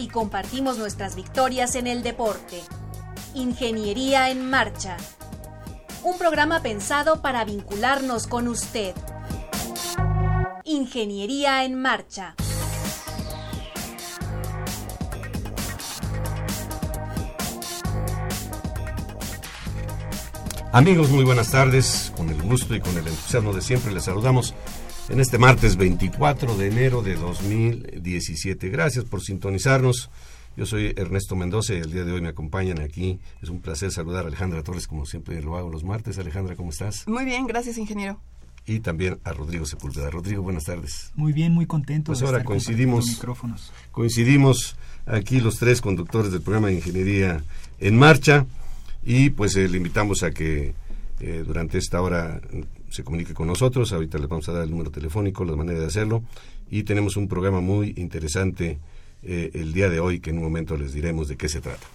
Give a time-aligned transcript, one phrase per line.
[0.00, 2.62] Y compartimos nuestras victorias en el deporte.
[3.34, 4.96] Ingeniería en Marcha.
[6.02, 8.94] Un programa pensado para vincularnos con usted.
[10.64, 12.34] Ingeniería en Marcha.
[20.72, 22.10] Amigos, muy buenas tardes.
[22.16, 24.54] Con el gusto y con el entusiasmo de siempre les saludamos
[25.10, 28.68] en este martes 24 de enero de 2017.
[28.68, 30.08] Gracias por sintonizarnos.
[30.56, 33.18] Yo soy Ernesto Mendoza y el día de hoy me acompañan aquí.
[33.42, 36.18] Es un placer saludar a Alejandra Torres como siempre lo hago los martes.
[36.18, 37.08] Alejandra, ¿cómo estás?
[37.08, 38.20] Muy bien, gracias ingeniero.
[38.66, 40.10] Y también a Rodrigo Sepúlveda.
[40.10, 41.10] Rodrigo, buenas tardes.
[41.16, 42.12] Muy bien, muy contento.
[42.12, 43.20] Pues ahora coincidimos,
[43.90, 47.42] coincidimos aquí los tres conductores del programa de Ingeniería
[47.80, 48.46] en Marcha
[49.02, 50.74] y pues eh, le invitamos a que
[51.18, 52.40] eh, durante esta hora
[52.90, 53.92] se comunique con nosotros.
[53.92, 56.22] Ahorita les vamos a dar el número telefónico, la manera de hacerlo.
[56.68, 58.78] Y tenemos un programa muy interesante
[59.22, 61.86] eh, el día de hoy que en un momento les diremos de qué se trata.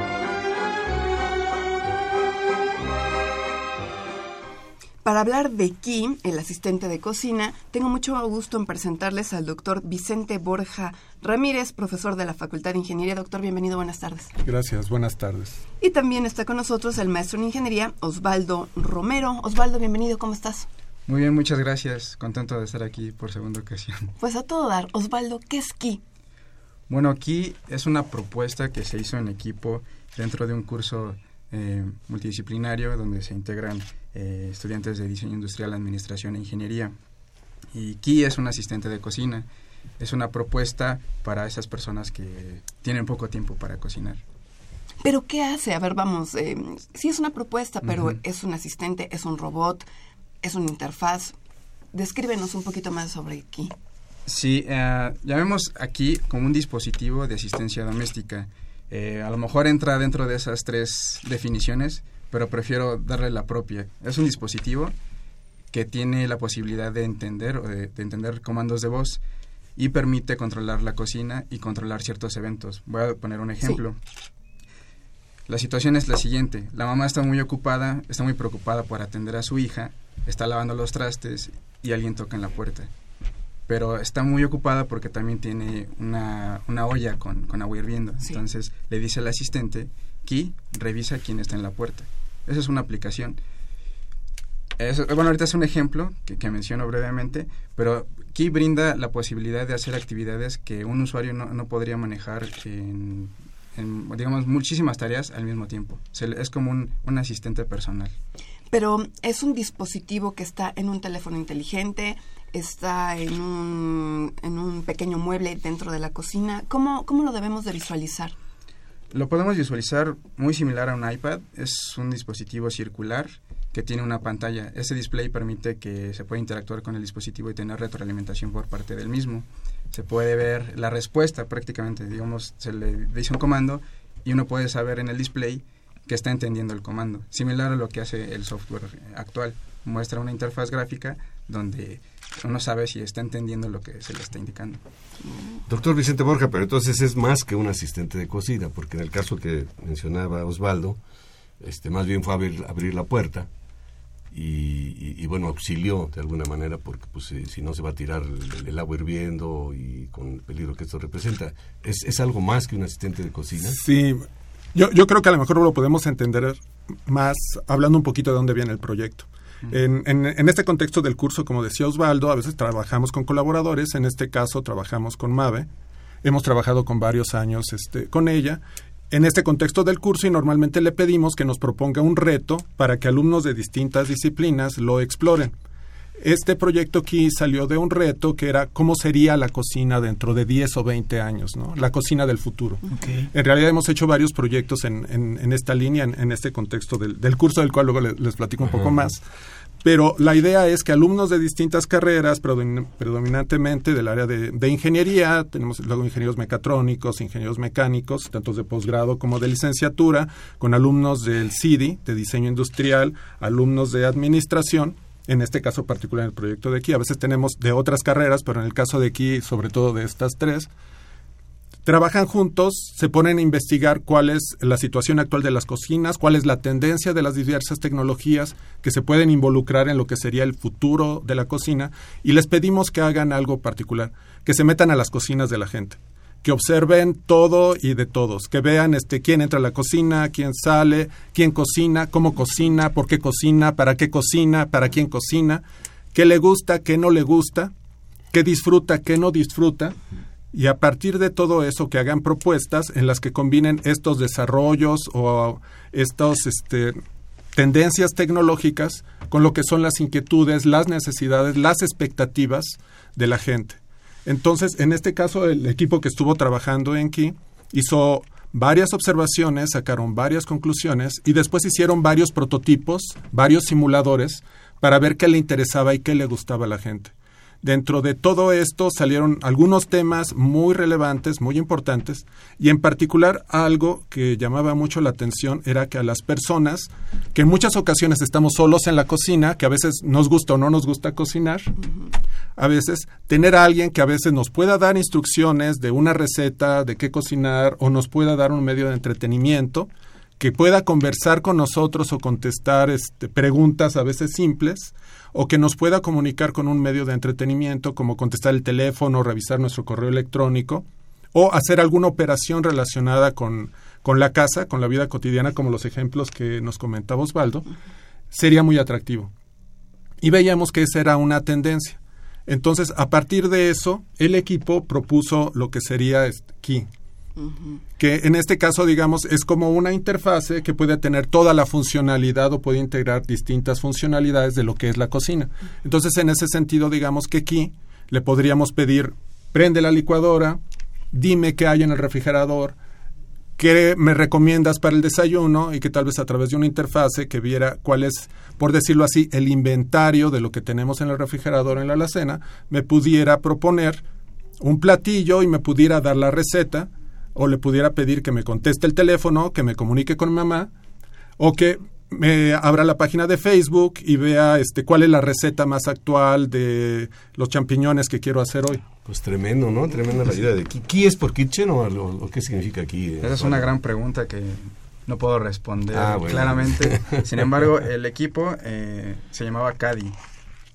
[5.03, 9.81] Para hablar de Kim, el asistente de cocina, tengo mucho gusto en presentarles al doctor
[9.83, 13.15] Vicente Borja Ramírez, profesor de la Facultad de Ingeniería.
[13.15, 14.27] Doctor, bienvenido, buenas tardes.
[14.45, 15.55] Gracias, buenas tardes.
[15.81, 19.39] Y también está con nosotros el maestro en Ingeniería, Osvaldo Romero.
[19.41, 20.67] Osvaldo, bienvenido, ¿cómo estás?
[21.07, 22.15] Muy bien, muchas gracias.
[22.15, 23.97] Contento de estar aquí por segunda ocasión.
[24.19, 24.87] Pues a todo dar.
[24.93, 25.99] Osvaldo, ¿qué es Ki?
[26.89, 29.81] Bueno, aquí es una propuesta que se hizo en equipo
[30.15, 31.15] dentro de un curso
[31.51, 33.81] eh, multidisciplinario donde se integran
[34.15, 36.91] eh, estudiantes de diseño industrial, administración e ingeniería.
[37.73, 39.45] Y Ki es un asistente de cocina.
[39.99, 44.15] Es una propuesta para esas personas que tienen poco tiempo para cocinar.
[45.03, 45.73] ¿Pero qué hace?
[45.73, 46.55] A ver, vamos, eh,
[46.93, 49.83] sí es una propuesta, pero es un asistente, es un robot,
[50.41, 51.33] es una interfaz.
[51.93, 53.69] Descríbenos un poquito más sobre Ki.
[54.25, 58.47] Sí, eh, llamemos aquí como un dispositivo de asistencia doméstica.
[58.91, 63.85] Eh, a lo mejor entra dentro de esas tres definiciones, pero prefiero darle la propia.
[64.03, 64.89] Es un dispositivo
[65.71, 69.21] que tiene la posibilidad de entender o de, entender comandos de voz.
[69.77, 72.83] y permite controlar la cocina y controlar ciertos eventos.
[72.85, 73.95] Voy a poner un ejemplo.
[75.47, 76.67] La situación es la siguiente.
[76.73, 79.91] La mamá está muy ocupada, está muy preocupada por atender a su hija,
[80.27, 81.51] está lavando los trastes
[81.81, 82.83] y alguien toca en la puerta.
[83.65, 88.13] Pero está muy ocupada porque también tiene una, una olla con, con, agua hirviendo.
[88.27, 89.87] Entonces le dice al asistente,
[90.25, 92.03] Ki, revisa quién está en la puerta.
[92.47, 93.35] Esa es una aplicación.
[95.07, 99.95] bueno, ahorita es un ejemplo que, menciono brevemente, pero Ki brinda la posibilidad de hacer
[99.95, 103.29] actividades que un usuario no, no podría manejar en,
[104.17, 105.99] digamos, muchísimas tareas al mismo tiempo.
[106.19, 108.09] es como un, un asistente personal.
[108.69, 112.15] Pero es un dispositivo que está en un teléfono inteligente,
[112.53, 116.63] está en un, en un pequeño mueble dentro de la cocina.
[116.69, 118.31] ¿Cómo, ¿Cómo lo debemos de visualizar?
[119.13, 121.41] Lo podemos visualizar muy similar a un iPad.
[121.57, 123.27] Es un dispositivo circular
[123.73, 124.71] que tiene una pantalla.
[124.73, 128.95] Ese display permite que se pueda interactuar con el dispositivo y tener retroalimentación por parte
[128.95, 129.43] del mismo.
[129.91, 133.81] Se puede ver la respuesta prácticamente, digamos, se le dice un comando
[134.23, 135.61] y uno puede saber en el display
[136.07, 138.83] que está entendiendo el comando, similar a lo que hace el software
[139.15, 139.53] actual.
[139.83, 141.17] Muestra una interfaz gráfica
[141.51, 141.99] donde
[142.43, 144.79] uno sabe si está entendiendo lo que se le está indicando.
[145.69, 149.11] Doctor Vicente Borja, pero entonces es más que un asistente de cocina, porque en el
[149.11, 150.97] caso que mencionaba Osvaldo,
[151.59, 153.47] este, más bien fue abrir, abrir la puerta
[154.33, 158.23] y, bueno, auxilió de alguna manera porque pues si, no se va a tirar
[158.65, 161.53] el, agua hirviendo y con el peligro que esto representa.
[161.83, 163.69] ¿Es, ¿Es algo más que un asistente de cocina?
[163.83, 164.15] Sí,
[164.73, 166.57] yo, yo creo que a lo mejor lo podemos entender
[167.05, 167.35] más
[167.67, 169.25] hablando un poquito de dónde viene el proyecto.
[169.71, 174.05] En, en, este contexto del curso, como decía Osvaldo, a veces trabajamos con colaboradores, en
[174.05, 175.67] este caso trabajamos con MAVE,
[176.23, 178.61] hemos trabajado con varios años este, con ella.
[179.11, 182.97] En este contexto del curso y normalmente le pedimos que nos proponga un reto para
[182.97, 185.51] que alumnos de distintas disciplinas lo exploren.
[186.23, 190.45] Este proyecto aquí salió de un reto que era cómo sería la cocina dentro de
[190.45, 191.73] 10 o 20 años, ¿no?
[191.75, 192.77] La cocina del futuro.
[193.33, 197.37] En realidad hemos hecho varios proyectos en, en, esta línea, en, este contexto del, del,
[197.37, 199.21] curso, del cual luego les, platico un poco más
[199.83, 205.79] pero la idea es que alumnos de distintas carreras, predominantemente del área de, ingeniería, tenemos
[205.79, 210.27] luego ingenieros mecatrónicos, ingenieros mecánicos, tanto de posgrado como de licenciatura,
[210.59, 214.95] con alumnos del CIDI, de diseño industrial, alumnos de administración,
[215.27, 218.43] en este caso particular en el proyecto de aquí, a veces tenemos de otras carreras,
[218.43, 220.69] pero en el caso de aquí, sobre todo de estas tres,
[221.83, 226.35] trabajan juntos, se ponen a investigar cuál es la situación actual de las cocinas, cuál
[226.35, 230.43] es la tendencia de las diversas tecnologías que se pueden involucrar en lo que sería
[230.43, 231.91] el futuro de la cocina
[232.23, 234.11] y les pedimos que hagan algo particular,
[234.43, 235.97] que se metan a las cocinas de la gente
[236.43, 240.53] que observen todo y de todos, que vean este quién entra a la cocina, quién
[240.53, 245.63] sale, quién cocina, cómo cocina, por qué cocina, para qué cocina, para quién cocina,
[246.13, 247.71] qué le gusta, qué no le gusta,
[248.31, 249.93] qué disfruta, qué no disfruta
[250.53, 254.99] y a partir de todo eso que hagan propuestas en las que combinen estos desarrollos
[255.13, 255.61] o
[255.93, 256.93] estas este,
[257.55, 262.65] tendencias tecnológicas con lo que son las inquietudes, las necesidades, las expectativas
[263.15, 263.80] de la gente.
[264.25, 267.33] Entonces, en este caso, el equipo que estuvo trabajando en Key
[267.71, 268.21] hizo
[268.53, 273.01] varias observaciones, sacaron varias conclusiones y después hicieron varios prototipos,
[273.31, 274.43] varios simuladores
[274.79, 277.11] para ver qué le interesaba y qué le gustaba a la gente.
[277.61, 282.25] Dentro de todo esto salieron algunos temas muy relevantes, muy importantes,
[282.57, 286.87] y en particular algo que llamaba mucho la atención era que a las personas,
[287.33, 290.57] que en muchas ocasiones estamos solos en la cocina, que a veces nos gusta o
[290.57, 291.61] no nos gusta cocinar,
[292.55, 296.83] a veces tener a alguien que a veces nos pueda dar instrucciones de una receta,
[296.83, 299.87] de qué cocinar, o nos pueda dar un medio de entretenimiento,
[300.41, 304.95] que pueda conversar con nosotros o contestar este, preguntas a veces simples,
[305.33, 309.59] o que nos pueda comunicar con un medio de entretenimiento como contestar el teléfono, revisar
[309.59, 310.83] nuestro correo electrónico
[311.31, 313.71] o hacer alguna operación relacionada con,
[314.01, 317.63] con la casa, con la vida cotidiana, como los ejemplos que nos comentaba Osvaldo,
[318.31, 319.31] sería muy atractivo.
[320.21, 322.01] Y veíamos que esa era una tendencia.
[322.47, 326.87] Entonces, a partir de eso, el equipo propuso lo que sería aquí,
[327.97, 332.51] que en este caso, digamos, es como una interfase que puede tener toda la funcionalidad
[332.53, 335.49] o puede integrar distintas funcionalidades de lo que es la cocina.
[335.83, 337.71] Entonces, en ese sentido, digamos que aquí
[338.09, 339.13] le podríamos pedir,
[339.51, 340.59] prende la licuadora,
[341.11, 342.75] dime qué hay en el refrigerador,
[343.57, 347.27] qué me recomiendas para el desayuno y que tal vez a través de una interfase
[347.27, 351.17] que viera cuál es, por decirlo así, el inventario de lo que tenemos en el
[351.17, 354.03] refrigerador en la alacena, me pudiera proponer
[354.59, 356.89] un platillo y me pudiera dar la receta
[357.33, 360.69] o le pudiera pedir que me conteste el teléfono, que me comunique con mi mamá,
[361.37, 361.79] o que
[362.11, 366.49] me abra la página de Facebook y vea este cuál es la receta más actual
[366.49, 368.81] de los champiñones que quiero hacer hoy.
[369.03, 369.87] Pues tremendo, ¿no?
[369.87, 373.15] Tremenda la idea de ¿Qui es por kitchen o, o, qué significa aquí?
[373.15, 374.43] Esa es una gran pregunta que
[375.07, 377.01] no puedo responder ah, claramente.
[377.23, 380.11] Sin embargo, el equipo eh, se llamaba Cadi.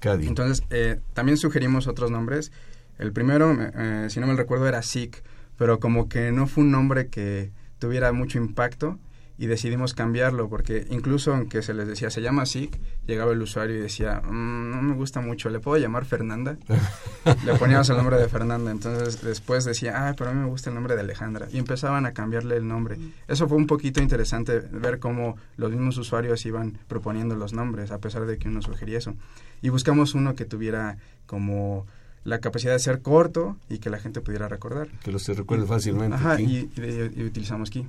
[0.01, 0.27] Cadi.
[0.27, 2.51] Entonces, eh, también sugerimos otros nombres.
[2.99, 5.23] El primero, eh, si no me recuerdo, era SIC,
[5.57, 8.99] pero como que no fue un nombre que tuviera mucho impacto
[9.39, 13.77] y decidimos cambiarlo porque incluso aunque se les decía se llama SIC, llegaba el usuario
[13.77, 16.57] y decía mm, no me gusta mucho, ¿le puedo llamar Fernanda?
[17.45, 20.71] Le poníamos el nombre de Fernanda, entonces después decía, ah, pero a mí me gusta
[20.71, 22.99] el nombre de Alejandra y empezaban a cambiarle el nombre.
[23.27, 27.99] Eso fue un poquito interesante ver cómo los mismos usuarios iban proponiendo los nombres a
[27.99, 29.15] pesar de que uno sugería eso.
[29.61, 31.87] Y buscamos uno que tuviera como
[32.27, 34.89] la capacidad de ser corto y que la gente pudiera recordar.
[35.03, 36.17] Que lo se recuerde fácilmente.
[36.17, 37.87] Ajá, y, y, utilizamos Key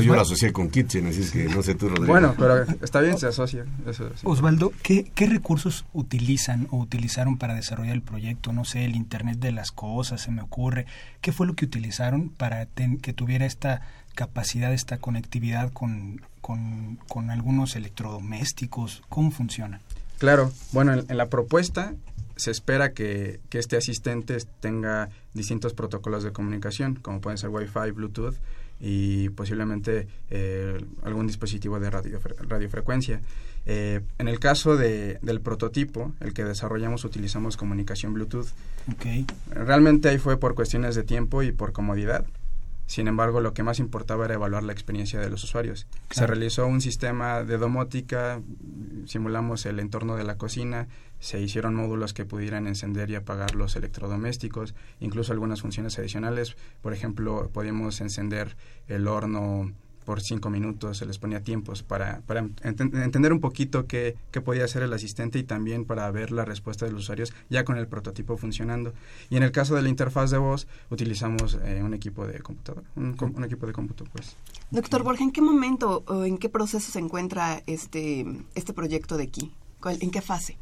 [0.00, 2.08] yo lo asocié con Kitchen, así es que no sé tú, Rodrigo.
[2.08, 3.64] Bueno, pero está bien, se asocia.
[4.24, 8.52] Osvaldo, ¿qué, recursos utilizan o utilizaron para desarrollar el proyecto?
[8.52, 10.86] No sé, el Internet de las cosas, se me ocurre.
[11.20, 13.82] ¿Qué fue lo que utilizaron para que tuviera esta
[14.14, 19.02] capacidad, esta conectividad con, con, algunos electrodomésticos?
[19.08, 19.80] ¿Cómo funciona?
[20.18, 21.94] Claro, bueno, en, la propuesta
[22.36, 27.90] se espera que, que, este asistente tenga distintos protocolos de comunicación, como pueden ser Wi-Fi,
[27.92, 28.36] Bluetooth,
[28.80, 33.20] y posiblemente eh, algún dispositivo de radio, radiofrecuencia.
[33.66, 38.48] Eh, en el caso de, del prototipo, el que desarrollamos, utilizamos comunicación Bluetooth.
[38.94, 39.26] Okay.
[39.50, 42.26] Realmente ahí fue por cuestiones de tiempo y por comodidad.
[42.86, 45.86] Sin embargo, lo que más importaba era evaluar la experiencia de los usuarios.
[46.10, 48.42] Se realizó un sistema de domótica,
[49.06, 50.88] simulamos el entorno de la cocina,
[51.24, 56.54] se hicieron módulos que pudieran encender y apagar los electrodomésticos, incluso algunas funciones adicionales.
[56.82, 59.72] Por ejemplo, podíamos encender el horno
[60.04, 64.66] por cinco minutos, se les ponía tiempos para, para entender un poquito qué, qué, podía
[64.66, 67.88] hacer el asistente y también para ver la respuesta de los usuarios ya con el
[67.88, 68.92] prototipo funcionando.
[69.30, 72.84] Y en el caso de la interfaz de voz, utilizamos eh, un equipo de computador,
[72.96, 74.36] un, equipo de cómputo, pues.
[74.70, 79.24] Doctor Borja, ¿en qué momento o en qué proceso se encuentra este, este proyecto de
[79.24, 79.54] aquí?
[79.86, 80.58] ¿En qué fase?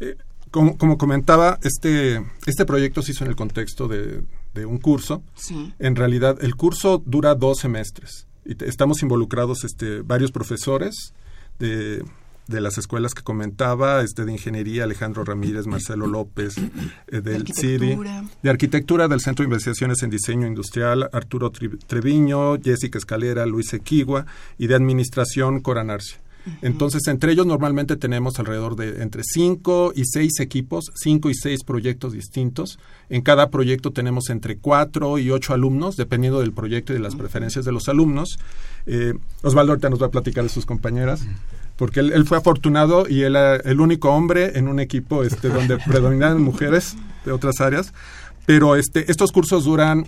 [0.00, 0.16] Eh,
[0.50, 4.22] como, como, comentaba, este, este proyecto se hizo en el contexto de,
[4.54, 5.22] de un curso.
[5.36, 5.72] Sí.
[5.78, 11.14] En realidad, el curso dura dos semestres estamos involucrados este, varios profesores
[11.58, 12.02] de,
[12.46, 16.56] de las escuelas que comentaba, este de ingeniería, Alejandro Ramírez, Marcelo López,
[17.08, 17.98] eh, del CIDI,
[18.42, 24.26] de arquitectura del Centro de Investigaciones en Diseño Industrial, Arturo Treviño, Jessica Escalera, Luis Equigua,
[24.58, 25.60] y de administración,
[26.62, 31.64] Entonces, entre ellos normalmente tenemos alrededor de entre cinco y seis equipos, cinco y seis
[31.64, 32.78] proyectos distintos.
[33.08, 37.16] En cada proyecto tenemos entre cuatro y ocho alumnos, dependiendo del proyecto y de las
[37.16, 38.38] preferencias de los alumnos.
[38.86, 41.26] Eh, Osvaldo ahorita nos va a platicar de sus compañeras
[41.80, 45.78] porque él, fue afortunado y él era el único hombre en un equipo este, donde
[45.86, 46.94] predominan mujeres
[47.24, 47.94] de otras áreas.
[48.44, 50.06] Pero este, estos cursos duran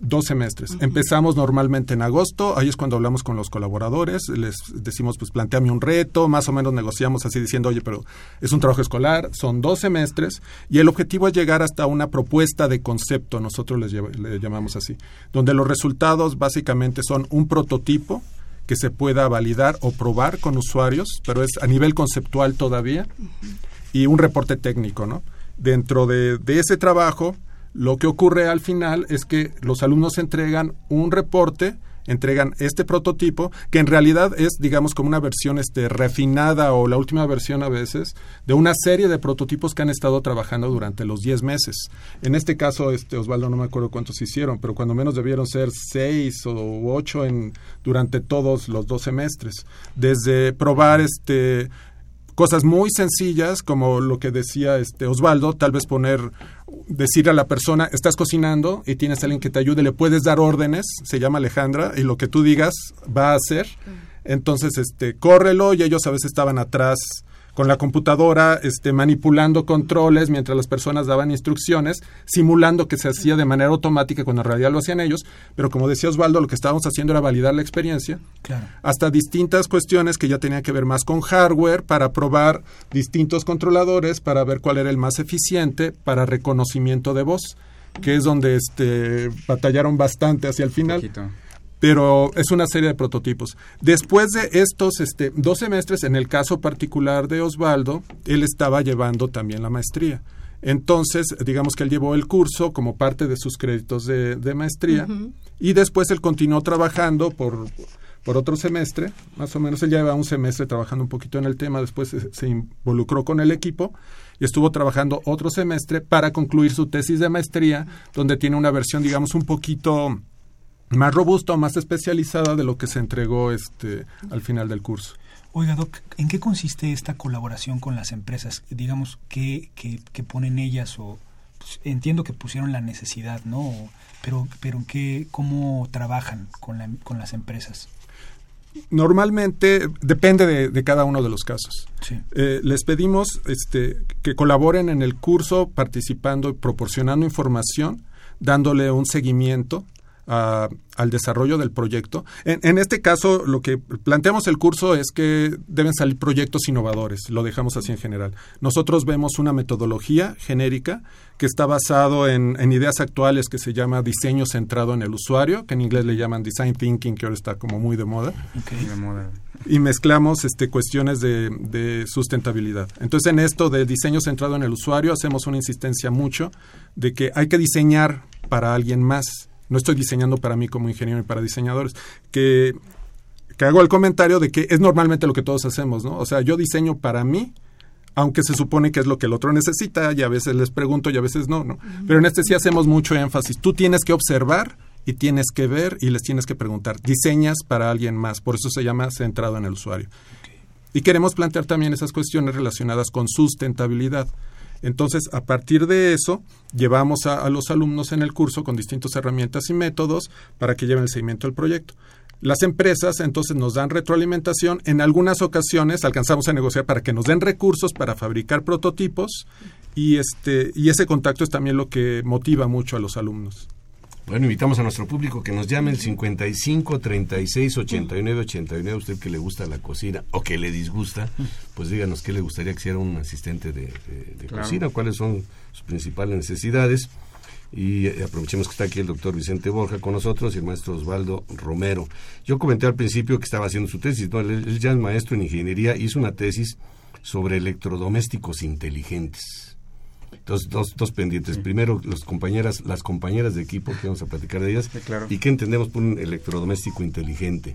[0.00, 0.76] Dos semestres.
[0.78, 5.72] Empezamos normalmente en agosto, ahí es cuando hablamos con los colaboradores, les decimos, pues planteame
[5.72, 8.04] un reto, más o menos negociamos así diciendo, oye, pero
[8.40, 10.40] es un trabajo escolar, son dos semestres,
[10.70, 14.96] y el objetivo es llegar hasta una propuesta de concepto, nosotros les le llamamos así,
[15.32, 18.22] donde los resultados básicamente son un prototipo
[18.66, 23.08] que se pueda validar o probar con usuarios, pero es a nivel conceptual todavía,
[23.92, 25.24] y un reporte técnico, ¿no?
[25.56, 27.34] Dentro de, de ese trabajo,
[27.78, 31.76] lo que ocurre al final es que los alumnos entregan un reporte,
[32.08, 36.96] entregan este prototipo, que en realidad es, digamos, como una versión este, refinada o la
[36.96, 38.16] última versión a veces
[38.48, 41.88] de una serie de prototipos que han estado trabajando durante los 10 meses.
[42.20, 45.68] En este caso, este, Osvaldo, no me acuerdo cuántos hicieron, pero cuando menos debieron ser
[45.70, 47.52] 6 o 8 en,
[47.84, 49.54] durante todos los dos semestres.
[49.94, 51.70] Desde probar este
[52.38, 56.20] cosas muy sencillas como lo que decía este Osvaldo, tal vez poner
[56.86, 60.22] decir a la persona, estás cocinando y tienes a alguien que te ayude, le puedes
[60.22, 63.66] dar órdenes, se llama Alejandra, y lo que tú digas va a hacer.
[64.22, 66.98] Entonces, este, córrelo y ellos a veces estaban atrás
[67.58, 73.34] con la computadora este, manipulando controles mientras las personas daban instrucciones, simulando que se hacía
[73.34, 75.24] de manera automática cuando en realidad lo hacían ellos,
[75.56, 78.20] pero como decía Osvaldo, lo que estábamos haciendo era validar la experiencia,
[78.80, 82.62] hasta distintas cuestiones que ya tenían que ver más con hardware para probar
[82.92, 87.56] distintos controladores para ver cuál era el más eficiente para reconocimiento de voz,
[88.00, 91.10] que es donde este, batallaron bastante hacia el final
[91.80, 93.56] pero es una serie de prototipos.
[93.80, 99.28] Después de estos este, dos semestres, en el caso particular de Osvaldo, él estaba llevando
[99.28, 100.22] también la maestría.
[100.60, 105.06] Entonces, digamos que él llevó el curso como parte de sus créditos de, maestría
[105.60, 107.68] y después él continuó trabajando por,
[108.24, 111.56] por otro semestre, más o menos él lleva un semestre trabajando un poquito en el
[111.56, 113.92] tema, después se, se involucró con el equipo
[114.40, 119.04] y estuvo trabajando otro semestre para concluir su tesis de maestría, donde tiene una versión,
[119.04, 120.20] digamos, un poquito
[120.90, 125.14] más robusta o más especializada de lo que se entregó este al final del curso.
[125.52, 128.62] Oiga, Doc, ¿en qué consiste esta colaboración con las empresas?
[128.70, 131.18] Digamos, ¿qué, qué, qué ponen ellas o
[131.58, 133.72] pues, entiendo que pusieron la necesidad, ¿no?
[134.22, 137.88] Pero, pero ¿qué, ¿cómo trabajan con, la, con las empresas?
[138.90, 141.88] Normalmente depende de, de, cada uno de los casos.
[142.02, 142.20] Sí.
[142.32, 148.04] Eh, les pedimos este, que colaboren en el curso participando y proporcionando información,
[148.38, 149.84] dándole un seguimiento
[150.28, 152.24] a, al desarrollo del proyecto.
[152.44, 157.30] En, en, este caso, lo que planteamos el curso es que deben salir proyectos innovadores,
[157.30, 158.34] lo dejamos así en general.
[158.60, 161.02] Nosotros vemos una metodología genérica
[161.38, 165.66] que está basado en, en, ideas actuales que se llama diseño centrado en el usuario,
[165.66, 168.34] que en inglés le llaman design thinking, que ahora está como muy de moda.
[168.60, 168.84] Okay.
[168.84, 169.30] De moda.
[169.64, 172.88] Y mezclamos este, cuestiones de, de, sustentabilidad.
[173.00, 176.50] Entonces, en esto de diseño centrado en el usuario, hacemos una insistencia mucho
[176.96, 181.20] de que hay que diseñar para alguien más no estoy diseñando para mí como ingeniero
[181.20, 181.94] y para diseñadores,
[182.30, 182.74] que,
[183.56, 186.18] que hago el comentario de que es normalmente lo que todos hacemos, ¿no?
[186.18, 187.52] O sea, yo diseño para mí,
[188.14, 191.10] aunque se supone que es lo que el otro necesita, y a veces les pregunto
[191.10, 191.78] y a veces no, ¿no?
[192.06, 193.58] Pero en este sí hacemos mucho énfasis.
[193.58, 197.00] Tú tienes que observar y tienes que ver y les tienes que preguntar.
[197.00, 200.08] Diseñas para alguien más, por eso se llama centrado en el usuario.
[200.92, 204.28] Y queremos plantear también esas cuestiones relacionadas con sustentabilidad.
[204.82, 206.42] Entonces, a partir de eso,
[206.74, 211.04] llevamos a, los alumnos en el curso con distintas herramientas y métodos para que lleven
[211.04, 211.94] el seguimiento del proyecto.
[212.40, 214.80] Las empresas entonces nos dan retroalimentación.
[214.84, 219.46] En algunas ocasiones alcanzamos a negociar para que nos den recursos para fabricar prototipos
[219.96, 223.68] y, este, y ese contacto es también lo que motiva mucho a los alumnos.
[224.28, 228.90] Bueno, invitamos a nuestro público que nos llame el 55 36 89 89.
[228.90, 231.30] A usted que le gusta la cocina o que le disgusta,
[231.74, 234.64] pues díganos qué le gustaría que sea un asistente de, de, de claro.
[234.64, 237.08] cocina, cuáles son sus principales necesidades.
[237.72, 241.44] Y aprovechemos que está aquí el doctor Vicente Borja con nosotros y el maestro Osvaldo
[241.48, 242.06] Romero.
[242.44, 244.40] Yo comenté al principio que estaba haciendo su tesis, ¿no?
[244.40, 246.76] él, él ya es maestro en ingeniería, hizo una tesis
[247.22, 249.77] sobre electrodomésticos inteligentes.
[250.48, 251.56] Entonces, dos, dos pendientes.
[251.56, 251.60] Sí.
[251.60, 254.88] Primero, las compañeras, las compañeras de equipo, que vamos a platicar de ellas.
[254.90, 255.26] Sí, claro.
[255.28, 257.74] ¿Y qué entendemos por un electrodoméstico inteligente?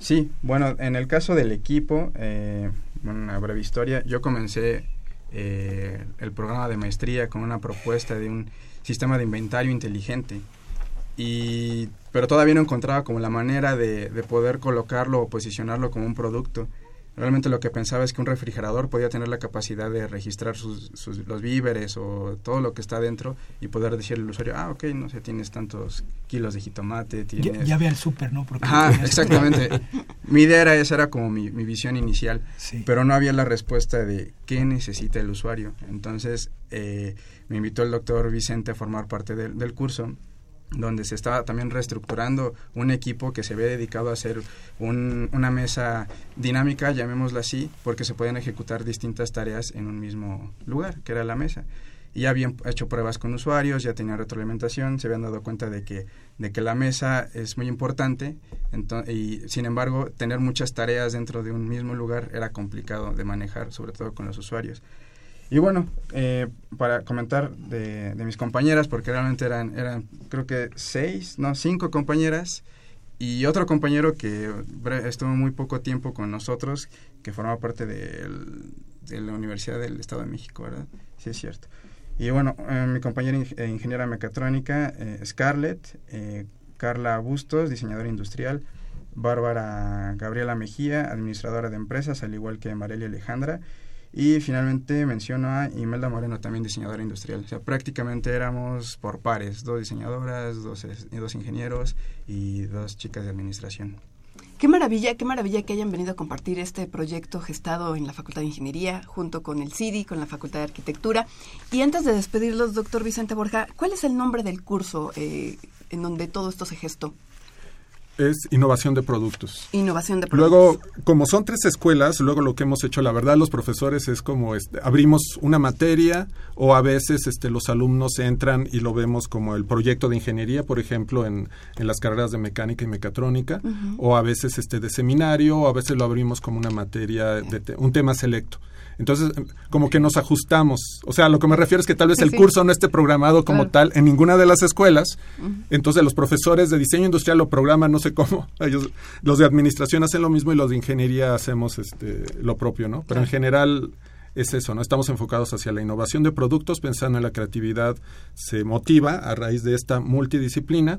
[0.00, 2.68] Sí, bueno, en el caso del equipo, eh,
[3.04, 4.86] una breve historia, yo comencé
[5.30, 8.50] eh, el programa de maestría con una propuesta de un
[8.82, 10.40] sistema de inventario inteligente.
[11.16, 16.06] Y, pero todavía no encontraba como la manera de, de poder colocarlo o posicionarlo como
[16.06, 16.66] un producto.
[17.18, 20.92] Realmente lo que pensaba es que un refrigerador podía tener la capacidad de registrar sus,
[20.94, 24.70] sus, los víveres o todo lo que está dentro y poder decirle al usuario, ah,
[24.70, 27.58] ok, no sé, tienes tantos kilos de jitomate, tienes...
[27.58, 28.46] Ya, ya ve al súper, ¿no?
[28.46, 29.68] Porque Ajá, exactamente.
[30.24, 32.84] mi idea era esa, era como mi, mi visión inicial, sí.
[32.86, 35.72] pero no había la respuesta de qué necesita el usuario.
[35.88, 37.16] Entonces eh,
[37.48, 40.14] me invitó el doctor Vicente a formar parte de, del curso
[40.70, 44.42] donde se estaba también reestructurando un equipo que se había dedicado a hacer
[44.78, 50.52] un, una mesa dinámica, llamémosla así, porque se pueden ejecutar distintas tareas en un mismo
[50.66, 51.64] lugar, que era la mesa.
[52.14, 55.84] Y ya habían hecho pruebas con usuarios, ya tenían retroalimentación, se habían dado cuenta de
[55.84, 56.06] que,
[56.38, 58.36] de que la mesa es muy importante,
[59.06, 63.72] y sin embargo, tener muchas tareas dentro de un mismo lugar era complicado de manejar,
[63.72, 64.82] sobre todo con los usuarios.
[65.50, 71.38] Y bueno, eh, para comentar de, mis compañeras, porque realmente eran, eran, creo que seis,
[71.38, 72.64] no, cinco compañeras,
[73.18, 74.52] y otro compañero que
[75.04, 76.88] estuvo muy poco tiempo con nosotros,
[77.22, 78.28] que formaba parte de,
[79.08, 80.86] de la Universidad del Estado de México, ¿verdad?
[81.16, 81.68] Sí, es cierto.
[82.18, 85.98] Y bueno, eh, mi compañera eh, ingeniera mecatrónica, eh, Scarlett,
[86.76, 88.62] Carla Bustos, diseñadora industrial,
[89.14, 93.60] Bárbara Gabriela Mejía, administradora de empresas, al igual que Marelia Alejandra,
[94.12, 97.42] y finalmente menciono a Imelda Moreno, también diseñadora industrial.
[97.44, 103.30] O sea, prácticamente éramos por pares, dos diseñadoras, dos, dos ingenieros y dos chicas de
[103.30, 103.96] administración.
[104.58, 108.40] Qué maravilla, qué maravilla que hayan venido a compartir este proyecto gestado en la Facultad
[108.40, 111.28] de Ingeniería, junto con el CIDI, con la Facultad de Arquitectura.
[111.70, 115.58] Y antes de despedirlos, doctor Vicente Borja, ¿cuál es el nombre del curso eh,
[115.90, 117.14] en donde todo esto se gestó?
[118.18, 119.68] Es innovación de productos.
[119.72, 120.50] Innovación de productos.
[120.50, 124.22] Luego, como son tres escuelas, luego lo que hemos hecho, la verdad, los profesores es
[124.22, 129.28] como este, abrimos una materia o a veces este, los alumnos entran y lo vemos
[129.28, 133.60] como el proyecto de ingeniería, por ejemplo, en, en las carreras de mecánica y mecatrónica,
[133.62, 133.94] uh -huh.
[133.98, 137.60] o a veces este, de seminario, o a veces lo abrimos como una materia, de
[137.60, 138.58] te, un tema selecto.
[138.98, 139.30] Entonces,
[139.70, 140.80] como que nos ajustamos.
[141.06, 142.36] O sea, a lo que me refiero es que tal vez el sí.
[142.36, 143.90] curso no esté programado como claro.
[143.90, 145.18] tal en ninguna de las escuelas.
[145.38, 145.64] Uh -huh.
[145.70, 148.48] Entonces, los profesores de diseño industrial lo programan, no sé sé cómo.
[148.60, 148.88] Ellos,
[149.22, 153.04] los de administración hacen lo mismo y los de ingeniería hacemos este, lo propio, ¿no?
[153.06, 153.90] Pero en general
[154.34, 154.82] es eso, ¿no?
[154.82, 157.96] Estamos enfocados hacia la innovación de productos, pensando en la creatividad,
[158.34, 160.98] se motiva a raíz de esta multidisciplina.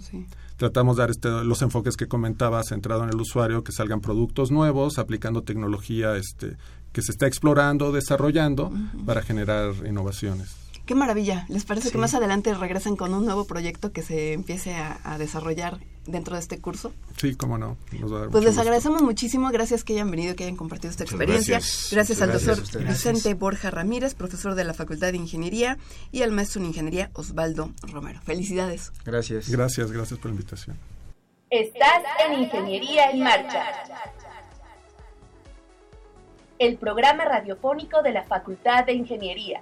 [0.57, 4.51] Tratamos de dar este, los enfoques que comentaba, centrado en el usuario, que salgan productos
[4.51, 6.57] nuevos, aplicando tecnología este,
[6.91, 8.71] que se está explorando, desarrollando,
[9.05, 10.58] para generar innovaciones.
[10.89, 11.45] Qué maravilla.
[11.49, 15.77] ¿Les parece que más adelante regresen con un nuevo proyecto que se empiece a, desarrollar
[16.07, 16.93] dentro de este curso?
[17.15, 17.77] Sí, cómo no.
[18.31, 19.51] pues les agradecemos muchísimo.
[19.51, 21.59] Gracias que hayan venido, que hayan compartido esta experiencia.
[21.91, 25.77] Gracias, al doctor Vicente Borja Ramírez, profesor de la Facultad de Ingeniería,
[26.11, 28.19] y al maestro en Ingeniería Osvaldo Romero.
[28.23, 28.91] Felicidades.
[29.05, 29.47] Gracias.
[29.47, 30.75] Gracias, gracias por la invitación.
[31.51, 33.63] Estás en Ingeniería en Marcha.
[36.57, 39.61] El programa radiofónico de la Facultad de Ingeniería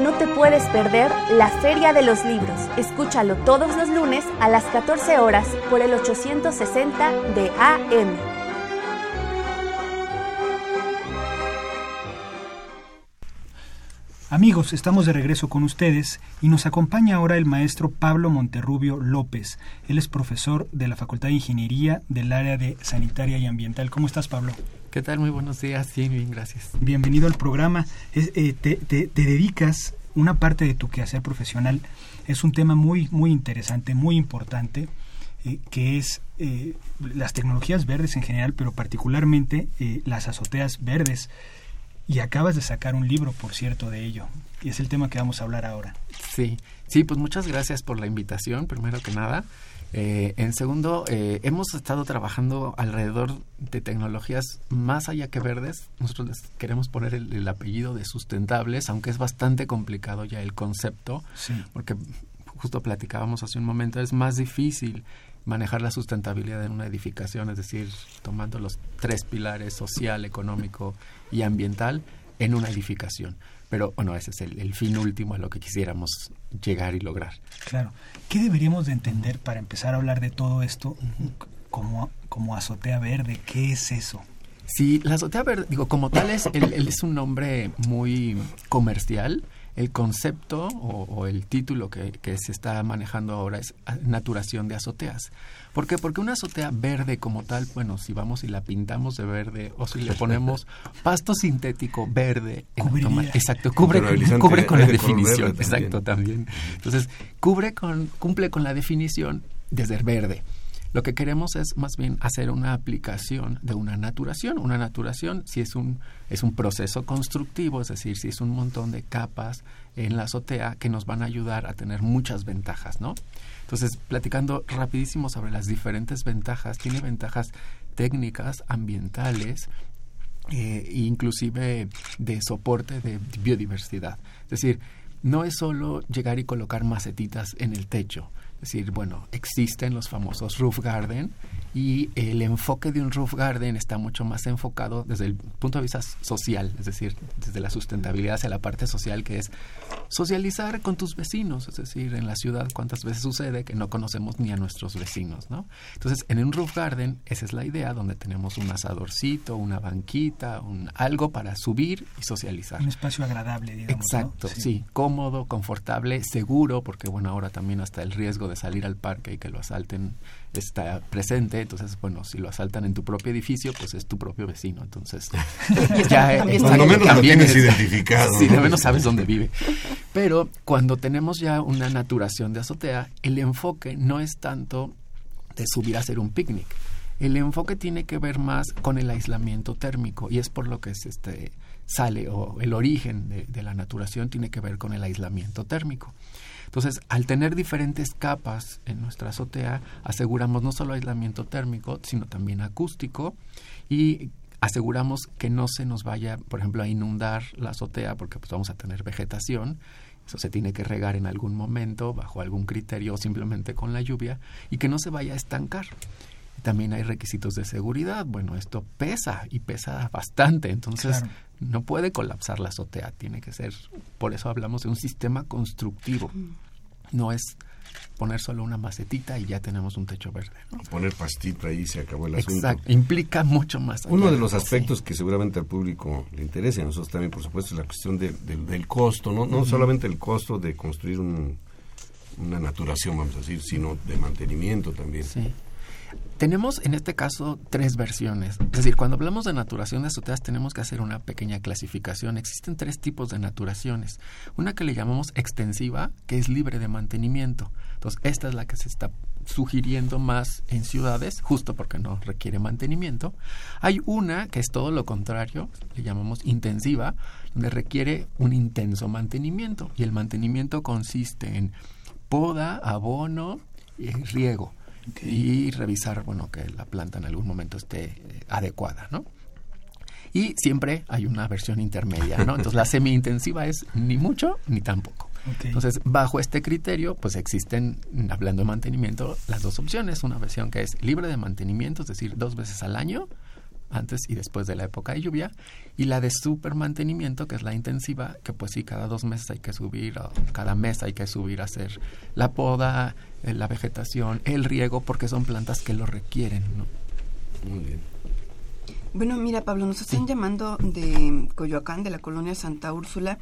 [0.00, 2.58] no te puedes perder la Feria de los Libros.
[2.76, 8.40] Escúchalo todos los lunes a las 14 horas por el 860 de AM.
[14.30, 19.58] Amigos, estamos de regreso con ustedes y nos acompaña ahora el maestro Pablo Monterrubio López.
[19.88, 23.90] Él es profesor de la Facultad de Ingeniería del área de Sanitaria y Ambiental.
[23.90, 24.52] ¿Cómo estás, Pablo?
[24.90, 25.20] ¿Qué tal?
[25.20, 25.86] Muy buenos días.
[25.86, 26.70] Sí, bien, gracias.
[26.80, 27.86] Bienvenido al programa.
[28.12, 31.80] Eh, te, dedicas una parte de tu quehacer profesional.
[32.26, 34.88] Es un tema muy, muy interesante, muy importante,
[35.44, 39.68] eh, que es eh, las tecnologías verdes en general, pero particularmente
[40.06, 41.30] las azoteas verdes.
[42.08, 44.26] Y acabas de sacar un libro, por cierto, de ello.
[44.60, 45.94] Y es el tema que vamos a hablar ahora.
[46.34, 49.44] Sí, sí, pues muchas gracias por la invitación, primero que nada.
[49.92, 55.88] Eh, en segundo, eh, hemos estado trabajando alrededor de tecnologías más allá que verdes.
[55.98, 61.24] Nosotros les queremos poner el, apellido de sustentables, aunque es bastante complicado ya el concepto,
[61.72, 61.96] porque
[62.56, 65.02] justo platicábamos hace un momento, es más difícil
[65.44, 67.88] manejar la sustentabilidad en una edificación, es decir,
[68.22, 70.94] tomando los tres pilares social, económico
[71.32, 72.02] y ambiental
[72.38, 73.36] en una edificación.
[73.70, 77.34] Pero bueno, ese es el, fin último a lo que quisiéramos llegar y lograr.
[77.64, 77.92] Claro.
[78.28, 80.96] ¿Qué deberíamos de entender para empezar a hablar de todo esto
[81.70, 83.40] como, como azotea verde?
[83.46, 84.20] ¿Qué es eso?
[84.66, 88.36] Sí, la azotea verde, digo, como tal es, él es un nombre muy
[88.68, 89.44] comercial
[89.76, 95.32] el concepto o, el título que, se está manejando ahora es naturación de azoteas.
[95.72, 95.98] ¿Por qué?
[95.98, 99.86] Porque una azotea verde como tal, bueno, si vamos y la pintamos de verde o
[99.86, 100.66] si le ponemos
[101.02, 102.66] pasto sintético verde,
[103.32, 104.00] exacto, cubre,
[104.38, 106.46] cubre con la definición, exacto, también.
[106.74, 110.42] Entonces, cubre con, cumple con la definición de ser verde.
[110.92, 114.58] Lo que queremos es más bien hacer una aplicación de una naturación.
[114.58, 118.90] Una naturación si es un, es un proceso constructivo, es decir, si es un montón
[118.90, 119.62] de capas
[119.94, 123.14] en la azotea que nos van a ayudar a tener muchas ventajas, ¿no?
[123.62, 127.52] Entonces, platicando rapidísimo sobre las diferentes ventajas, tiene ventajas
[127.94, 129.68] técnicas, ambientales,
[130.50, 134.18] eh, inclusive de soporte de biodiversidad.
[134.44, 134.80] Es decir,
[135.22, 138.30] no es solo llegar y colocar macetitas en el techo,
[138.62, 141.32] es decir, bueno, existen los famosos roof garden
[141.74, 145.82] y el enfoque de un roof garden está mucho más enfocado desde el punto de
[145.82, 149.50] vista social, es decir, desde la sustentabilidad hacia la parte social, que es
[150.08, 154.40] socializar con tus vecinos, es decir, en la ciudad cuántas veces sucede que no conocemos
[154.40, 155.66] ni a nuestros vecinos, ¿no?
[155.94, 160.60] Entonces, en un roof garden, esa es la idea, donde tenemos un asadorcito, una banquita,
[160.60, 162.80] un algo para subir y socializar.
[162.80, 164.06] Un espacio agradable, digamos.
[164.06, 168.96] Exacto, sí, cómodo, confortable, seguro, porque bueno, ahora también hasta el riesgo de salir al
[168.96, 170.16] parque y que lo asalten
[170.58, 174.46] está presente, entonces, bueno, si lo asaltan en tu propio edificio, pues es tu propio
[174.46, 175.30] vecino, entonces
[176.08, 178.36] ya también, menos también lo tienes identificado.
[178.38, 179.50] Sí, de menos sabes dónde vive.
[180.12, 184.92] Pero cuando tenemos ya una naturación de azotea, el enfoque no es tanto
[185.54, 186.66] de subir a hacer un picnic.
[187.20, 190.90] El enfoque tiene que ver más con el aislamiento térmico y es por lo que
[190.90, 191.52] es este
[191.86, 196.14] sale o el origen de, de la naturación tiene que ver con el aislamiento térmico.
[196.70, 202.60] Entonces, al tener diferentes capas en nuestra azotea, aseguramos no solo aislamiento térmico, sino también
[202.60, 203.34] acústico
[203.88, 204.30] y
[204.60, 208.70] aseguramos que no se nos vaya, por ejemplo, a inundar la azotea porque pues vamos
[208.70, 209.80] a tener vegetación.
[210.24, 214.00] Eso se tiene que regar en algún momento bajo algún criterio o simplemente con la
[214.00, 214.38] lluvia
[214.70, 215.86] y que no se vaya a estancar.
[216.62, 218.26] También hay requisitos de seguridad.
[218.26, 220.70] Bueno, esto pesa y pesa bastante.
[220.70, 221.24] Entonces,
[221.60, 223.74] No puede colapsar la azotea, tiene que ser,
[224.18, 226.30] por eso hablamos de un sistema constructivo.
[227.12, 227.56] No es
[228.16, 230.52] poner solo una macetita y ya tenemos un techo verde.
[230.90, 232.54] Poner pastito ahí se acabó el asunto.
[232.54, 234.06] Exacto, implica mucho más.
[234.06, 237.42] Uno de los aspectos que seguramente al público le interesa, y a nosotros también, por
[237.42, 243.16] supuesto, es la cuestión del costo, no, no solamente el costo de construir una naturación,
[243.18, 245.24] vamos a decir, sino de mantenimiento también.
[245.24, 245.52] Sí.
[246.40, 248.58] Tenemos en este caso tres versiones.
[248.60, 252.38] Es decir, cuando hablamos de naturación de azoteas tenemos que hacer una pequeña clasificación.
[252.38, 254.18] Existen tres tipos de naturaciones.
[254.56, 257.70] Una que le llamamos extensiva, que es libre de mantenimiento.
[257.92, 259.10] Entonces, esta es la que se está
[259.44, 263.34] sugiriendo más en ciudades, justo porque no requiere mantenimiento.
[263.82, 267.16] Hay una que es todo lo contrario, le llamamos intensiva,
[267.52, 269.90] donde requiere un intenso mantenimiento.
[269.94, 271.72] Y el mantenimiento consiste en
[272.30, 273.60] poda, abono
[273.98, 274.72] y riego
[275.22, 279.24] y revisar, bueno, que la planta en algún momento esté eh, adecuada, ¿no?
[280.32, 282.54] Y siempre hay una versión intermedia, ¿no?
[282.54, 285.28] Entonces la semi-intensiva es ni mucho ni tampoco.
[285.64, 290.22] Entonces, bajo este criterio, pues existen, hablando de mantenimiento, las dos opciones.
[290.22, 293.28] Una versión que es libre de mantenimiento, es decir, dos veces al año,
[293.90, 295.50] antes y después de la época de lluvia,
[295.96, 299.50] y la de super mantenimiento, que es la intensiva, que pues sí, cada dos meses
[299.50, 302.00] hay que subir, o cada mes hay que subir a hacer
[302.34, 306.62] la poda, eh, la vegetación, el riego, porque son plantas que lo requieren.
[306.76, 306.86] ¿no?
[307.68, 308.00] Muy bien.
[309.12, 313.38] Bueno, mira, Pablo, nos están llamando de Coyoacán, de la colonia Santa Úrsula.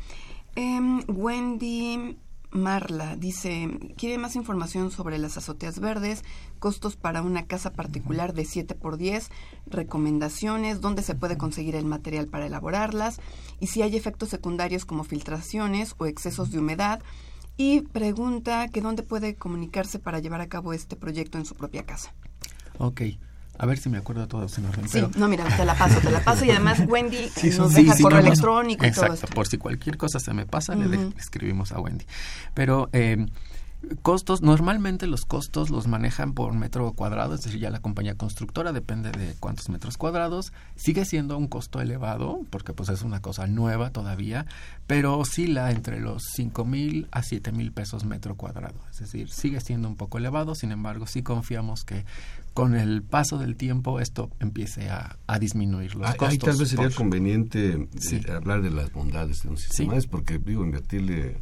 [0.57, 2.17] Em, Wendy
[2.51, 6.25] Marla dice, quiere más información sobre las azoteas verdes,
[6.59, 9.31] costos para una casa particular de 7 por 10,
[9.67, 13.21] recomendaciones, dónde se puede conseguir el material para elaborarlas
[13.61, 17.01] y si hay efectos secundarios como filtraciones o excesos de humedad.
[17.61, 21.85] Y pregunta que dónde puede comunicarse para llevar a cabo este proyecto en su propia
[21.85, 22.15] casa.
[22.79, 23.03] Ok.
[23.59, 24.89] A ver si me acuerdo todo ese orden.
[24.89, 28.21] Sí, no, mira, te la paso, te la paso y además Wendy nos deja correo
[28.21, 29.27] electrónico y todo esto.
[29.27, 32.07] por si cualquier cosa se me pasa, le, escribimos a Wendy.
[32.55, 33.27] Pero eh,
[34.03, 38.73] Costos, normalmente los costos los manejan por metro cuadrado, es decir, ya la compañía constructora
[38.73, 40.53] depende de cuántos metros cuadrados.
[40.75, 44.47] Sigue siendo un costo elevado, porque pues es una cosa nueva todavía,
[44.89, 48.81] pero oscila entre los cinco mil a siete mil pesos metro cuadrado.
[48.91, 52.05] Es decir, sigue siendo un poco elevado, sin embargo, sí confiamos que
[52.55, 56.29] con el paso del tiempo esto empiece a, disminuir los costos.
[56.31, 60.41] Ahí tal vez sería conveniente eh, hablar de las bondades de un sistema, es porque
[60.41, 61.37] digo, invertirle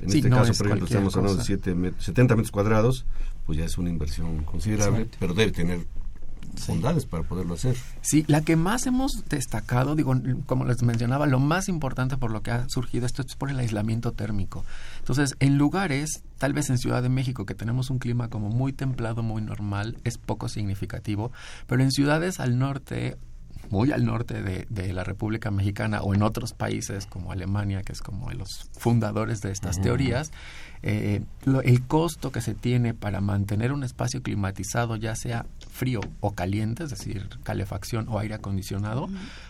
[0.00, 3.06] en este caso, por ejemplo, estamos hablando de 70 metros cuadrados,
[3.46, 5.86] pues ya es una inversión considerable, pero debe tener
[6.66, 7.76] bondades para poderlo hacer.
[8.00, 10.14] Sí, la que más hemos destacado, digo,
[10.46, 13.58] como les mencionaba, lo más importante por lo que ha surgido esto es por el
[13.58, 14.64] aislamiento térmico.
[14.98, 18.72] Entonces, en lugares, tal vez en Ciudad de México, que tenemos un clima como muy
[18.72, 21.32] templado, muy normal, es poco significativo,
[21.66, 23.18] pero en ciudades al norte
[23.70, 28.00] muy al norte de, la República Mexicana o en otros países como Alemania, que es
[28.00, 30.32] como los fundadores de estas teorías,
[30.82, 31.22] eh,
[31.64, 36.84] el costo que se tiene para mantener un espacio climatizado, ya sea frío o caliente,
[36.84, 39.08] es decir, calefacción o aire acondicionado,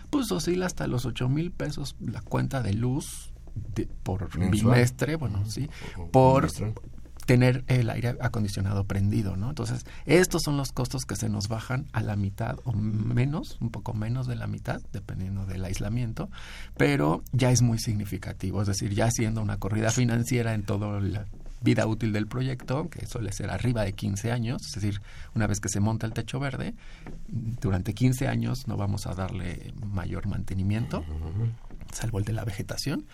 [0.09, 3.31] pues oscila hasta los 8 mil pesos la cuenta de luz
[4.03, 5.69] por bimestre, bueno, sí,
[6.11, 6.49] por,
[7.29, 9.49] tener el aire acondicionado prendido, ¿no?
[9.49, 13.69] Entonces, estos son los costos que se nos bajan a la mitad o menos, un
[13.69, 16.31] poco menos de la mitad, dependiendo del aislamiento,
[16.75, 21.27] pero ya es muy significativo, es decir, ya siendo una corrida financiera en toda la
[21.61, 24.99] vida útil del proyecto, que suele ser arriba de 15 años, es decir,
[25.35, 26.73] una vez que se monta el techo verde,
[27.27, 31.05] durante 15 años no vamos a darle mayor mantenimiento,
[31.93, 33.05] salvo el de la vegetación,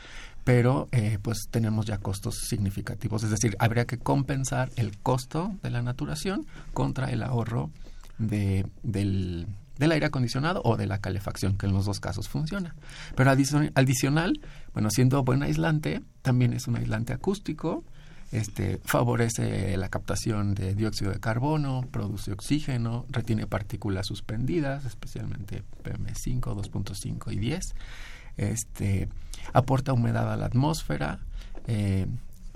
[0.45, 5.71] pero eh, pues tenemos ya costos significativos, es decir, habría que compensar el costo de
[5.71, 7.71] la naturación contra el ahorro
[8.19, 9.47] de, del,
[9.79, 12.75] aire acondicionado o de la calefacción, que en los dos casos funciona.
[13.15, 14.39] Pero adicional,
[14.73, 17.83] bueno, siendo buen aislante, también es un aislante acústico,
[18.31, 26.39] este, favorece la captación de dióxido de carbono, produce oxígeno, retiene partículas suspendidas, especialmente PM5,
[26.39, 27.75] 2.5 y 10.
[28.37, 29.09] Este,
[29.53, 31.19] aporta humedad a la atmósfera,
[31.67, 32.07] eh,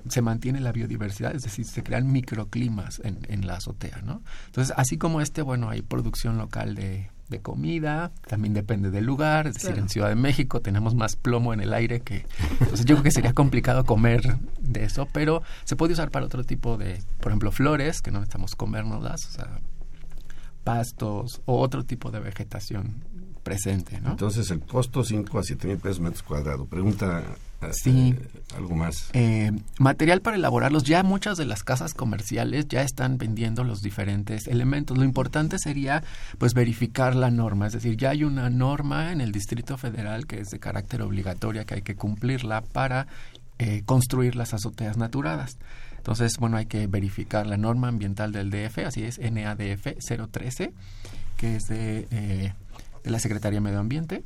[0.08, 4.22] se mantiene la biodiversidad, es decir, se crean microclimas en, en, la azotea, ¿no?
[4.46, 9.48] Entonces, así como este, bueno, hay producción local de, de comida, también depende del lugar,
[9.48, 12.26] es decir, en Ciudad de México tenemos más plomo en el aire que...
[12.60, 14.22] Entonces yo creo que sería complicado comer
[14.60, 18.20] de eso, pero se puede usar para otro tipo de, por ejemplo, flores, que no
[18.20, 19.60] necesitamos comérnoslas, o sea,
[20.64, 23.04] pastos o otro tipo de vegetación
[23.50, 24.12] presente, ¿no?
[24.12, 26.68] Entonces el costo 5 a 7 mil pesos metros cuadrados.
[26.68, 27.24] Pregunta
[27.62, 28.16] eh, Sí.
[28.56, 29.10] algo más.
[29.14, 34.48] Eh, material para elaborarlos, ya muchas de las casas comerciales ya están vendiendo los diferentes
[34.48, 34.98] elementos.
[34.98, 36.04] Lo importante sería
[36.38, 40.40] pues verificar la norma, es decir, ya hay una norma en el Distrito Federal que
[40.42, 43.08] es de carácter obligatoria que hay que cumplirla para
[43.58, 45.58] eh, construir las azoteas naturadas.
[45.98, 49.88] Entonces, bueno, hay que verificar la norma ambiental del DF, así es, NADF
[50.32, 50.72] 013,
[51.36, 52.54] que es de, eh,
[53.04, 54.24] de la Secretaría de Medio Ambiente.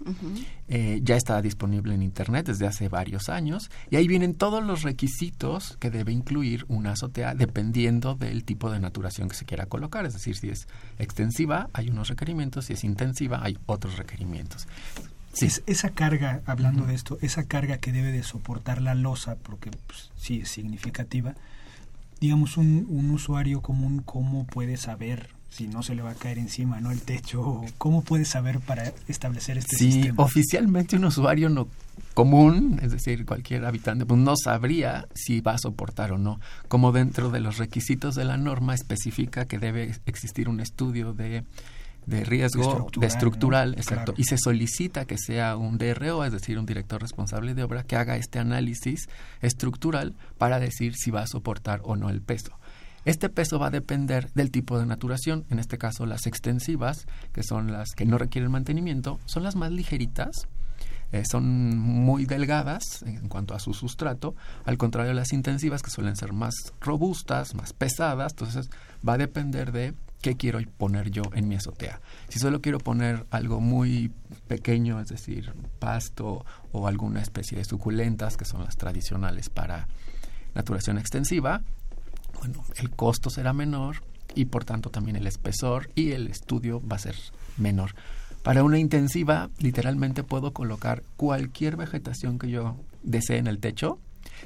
[0.67, 4.81] Eh, ya está disponible en Internet desde hace varios años y ahí vienen todos los
[4.83, 10.05] requisitos que debe incluir una azotea dependiendo del tipo de naturación que se quiera colocar.
[10.05, 10.67] Es decir, si es
[10.99, 14.67] extensiva hay unos requerimientos, si es intensiva hay otros requerimientos.
[15.33, 15.47] Sí.
[15.47, 19.71] Es- esa carga, hablando de esto, esa carga que debe de soportar la losa, porque
[19.87, 21.33] pues, sí es significativa,
[22.21, 26.37] digamos, un, un usuario común, ¿cómo puede saber si no se le va a caer
[26.39, 27.61] encima, no el techo?
[27.77, 30.23] ¿Cómo puede saber para establecer este Sí, sistema?
[30.23, 31.67] oficialmente un usuario no
[32.13, 36.39] común, es decir, cualquier habitante, pues no sabría si va a soportar o no.
[36.67, 41.43] Como dentro de los requisitos de la norma especifica que debe existir un estudio de,
[42.05, 43.77] de riesgo Estructural, de estructural, ¿no?
[43.77, 44.21] exacto, Claro.
[44.21, 47.95] y se solicita que sea un DRO, es decir, un director responsable de obra, que
[47.95, 49.07] haga este análisis
[49.41, 52.53] estructural para decir si va a soportar o no el peso.
[53.05, 57.43] Este peso va a depender del tipo de naturación, en este caso las extensivas, que
[57.43, 60.47] son las que no requieren mantenimiento, son las más ligeritas,
[61.11, 64.35] eh, son muy delgadas en cuanto a su sustrato,
[64.65, 68.69] al contrario de las intensivas que suelen ser más robustas, más pesadas, entonces
[69.07, 71.99] va a depender de qué quiero poner yo en mi azotea.
[72.29, 74.11] Si solo quiero poner algo muy
[74.47, 79.87] pequeño, es decir, pasto o alguna especie de suculentas, que son las tradicionales para
[80.55, 81.61] naturación extensiva,
[82.43, 83.97] bueno, el costo será menor
[84.35, 87.15] y por tanto también el espesor y el estudio va a ser
[87.57, 87.95] menor.
[88.41, 93.99] Para una intensiva, literalmente puedo colocar cualquier vegetación que yo desee en el techo,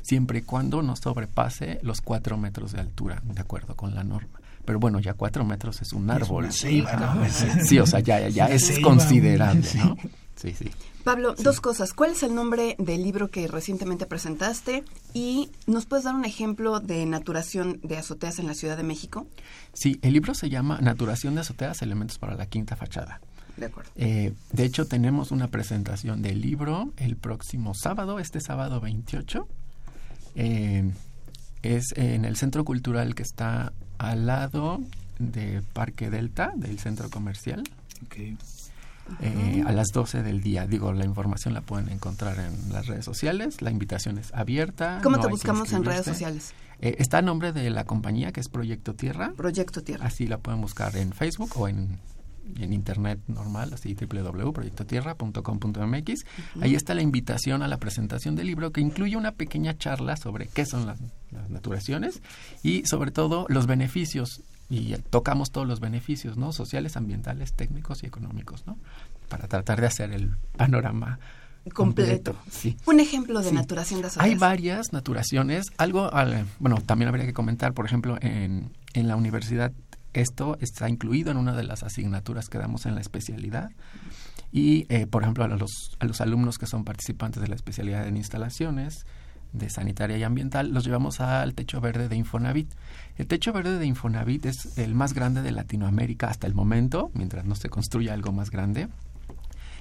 [0.04, 4.40] siempre y cuando no sobrepase los cuatro metros de altura, de acuerdo con la norma.
[4.66, 6.44] Pero bueno, ya cuatro metros es un Es árbol.
[6.44, 7.26] una ceiba, ¿no?
[7.66, 9.68] Sí, o sea, ya, ya, es considerable.
[9.78, 9.98] ¿no?
[10.36, 10.70] Sí, sí.
[11.08, 11.94] Pablo, dos cosas.
[11.94, 14.84] ¿Cuál es el nombre del libro que recientemente presentaste?
[15.14, 19.26] Y nos puedes dar un ejemplo de naturación de azoteas en la Ciudad de México.
[19.72, 23.22] Sí, el libro se llama Naturación de azoteas, elementos para la quinta fachada.
[23.56, 23.90] De acuerdo.
[23.96, 29.48] Eh, de hecho, tenemos una presentación del libro el próximo sábado, este sábado 28.
[30.36, 30.92] Eh,
[31.64, 34.82] es en el centro cultural que está al lado
[35.20, 37.64] de Parque Delta, del centro comercial,
[38.06, 38.38] Ok.
[39.22, 40.68] Eh, a las 12 del día.
[40.68, 43.62] Digo, la información la pueden encontrar en las redes sociales.
[43.62, 45.00] La invitación es abierta.
[45.04, 46.54] ¿Cómo no te buscamos en redes sociales?
[46.80, 49.34] Eh, está a nombre de la compañía que es Proyecto Tierra.
[49.36, 50.06] Proyecto Tierra.
[50.06, 51.98] Así la pueden buscar en Facebook o en,
[52.60, 56.26] en internet normal, así www.proyectotierra.com.mx.
[56.62, 60.48] Ahí está la invitación a la presentación del libro que incluye una pequeña charla sobre
[60.48, 61.00] qué son las,
[61.32, 62.22] las naturaciones
[62.64, 64.42] y sobre todo los beneficios.
[64.70, 66.52] Y tocamos todos los beneficios, ¿no?
[66.52, 68.78] Sociales, ambientales, técnicos y económicos, ¿no?
[69.30, 71.20] Para tratar de hacer el panorama
[71.74, 72.34] Completo.
[72.34, 72.36] completo.
[72.52, 72.78] Sí.
[72.86, 73.56] Un ejemplo de Sí.
[73.56, 74.10] naturación de.
[74.18, 75.68] Hay varias naturaciones.
[75.78, 79.72] Algo, al- bueno, también habría que comentar, por ejemplo, en, en la universidad
[80.14, 83.70] esto está incluido en una de las asignaturas que damos en la especialidad.
[84.52, 88.08] Y, eh, por ejemplo, a los, a los alumnos que son participantes de la especialidad
[88.08, 89.06] en instalaciones,
[89.54, 92.70] de sanitaria y ambiental, los llevamos al Techo Verde de Infonavit.
[93.18, 97.46] El Techo Verde de Infonavit es el más grande de Latinoamérica hasta el momento, mientras
[97.46, 98.88] no se construya algo más grande.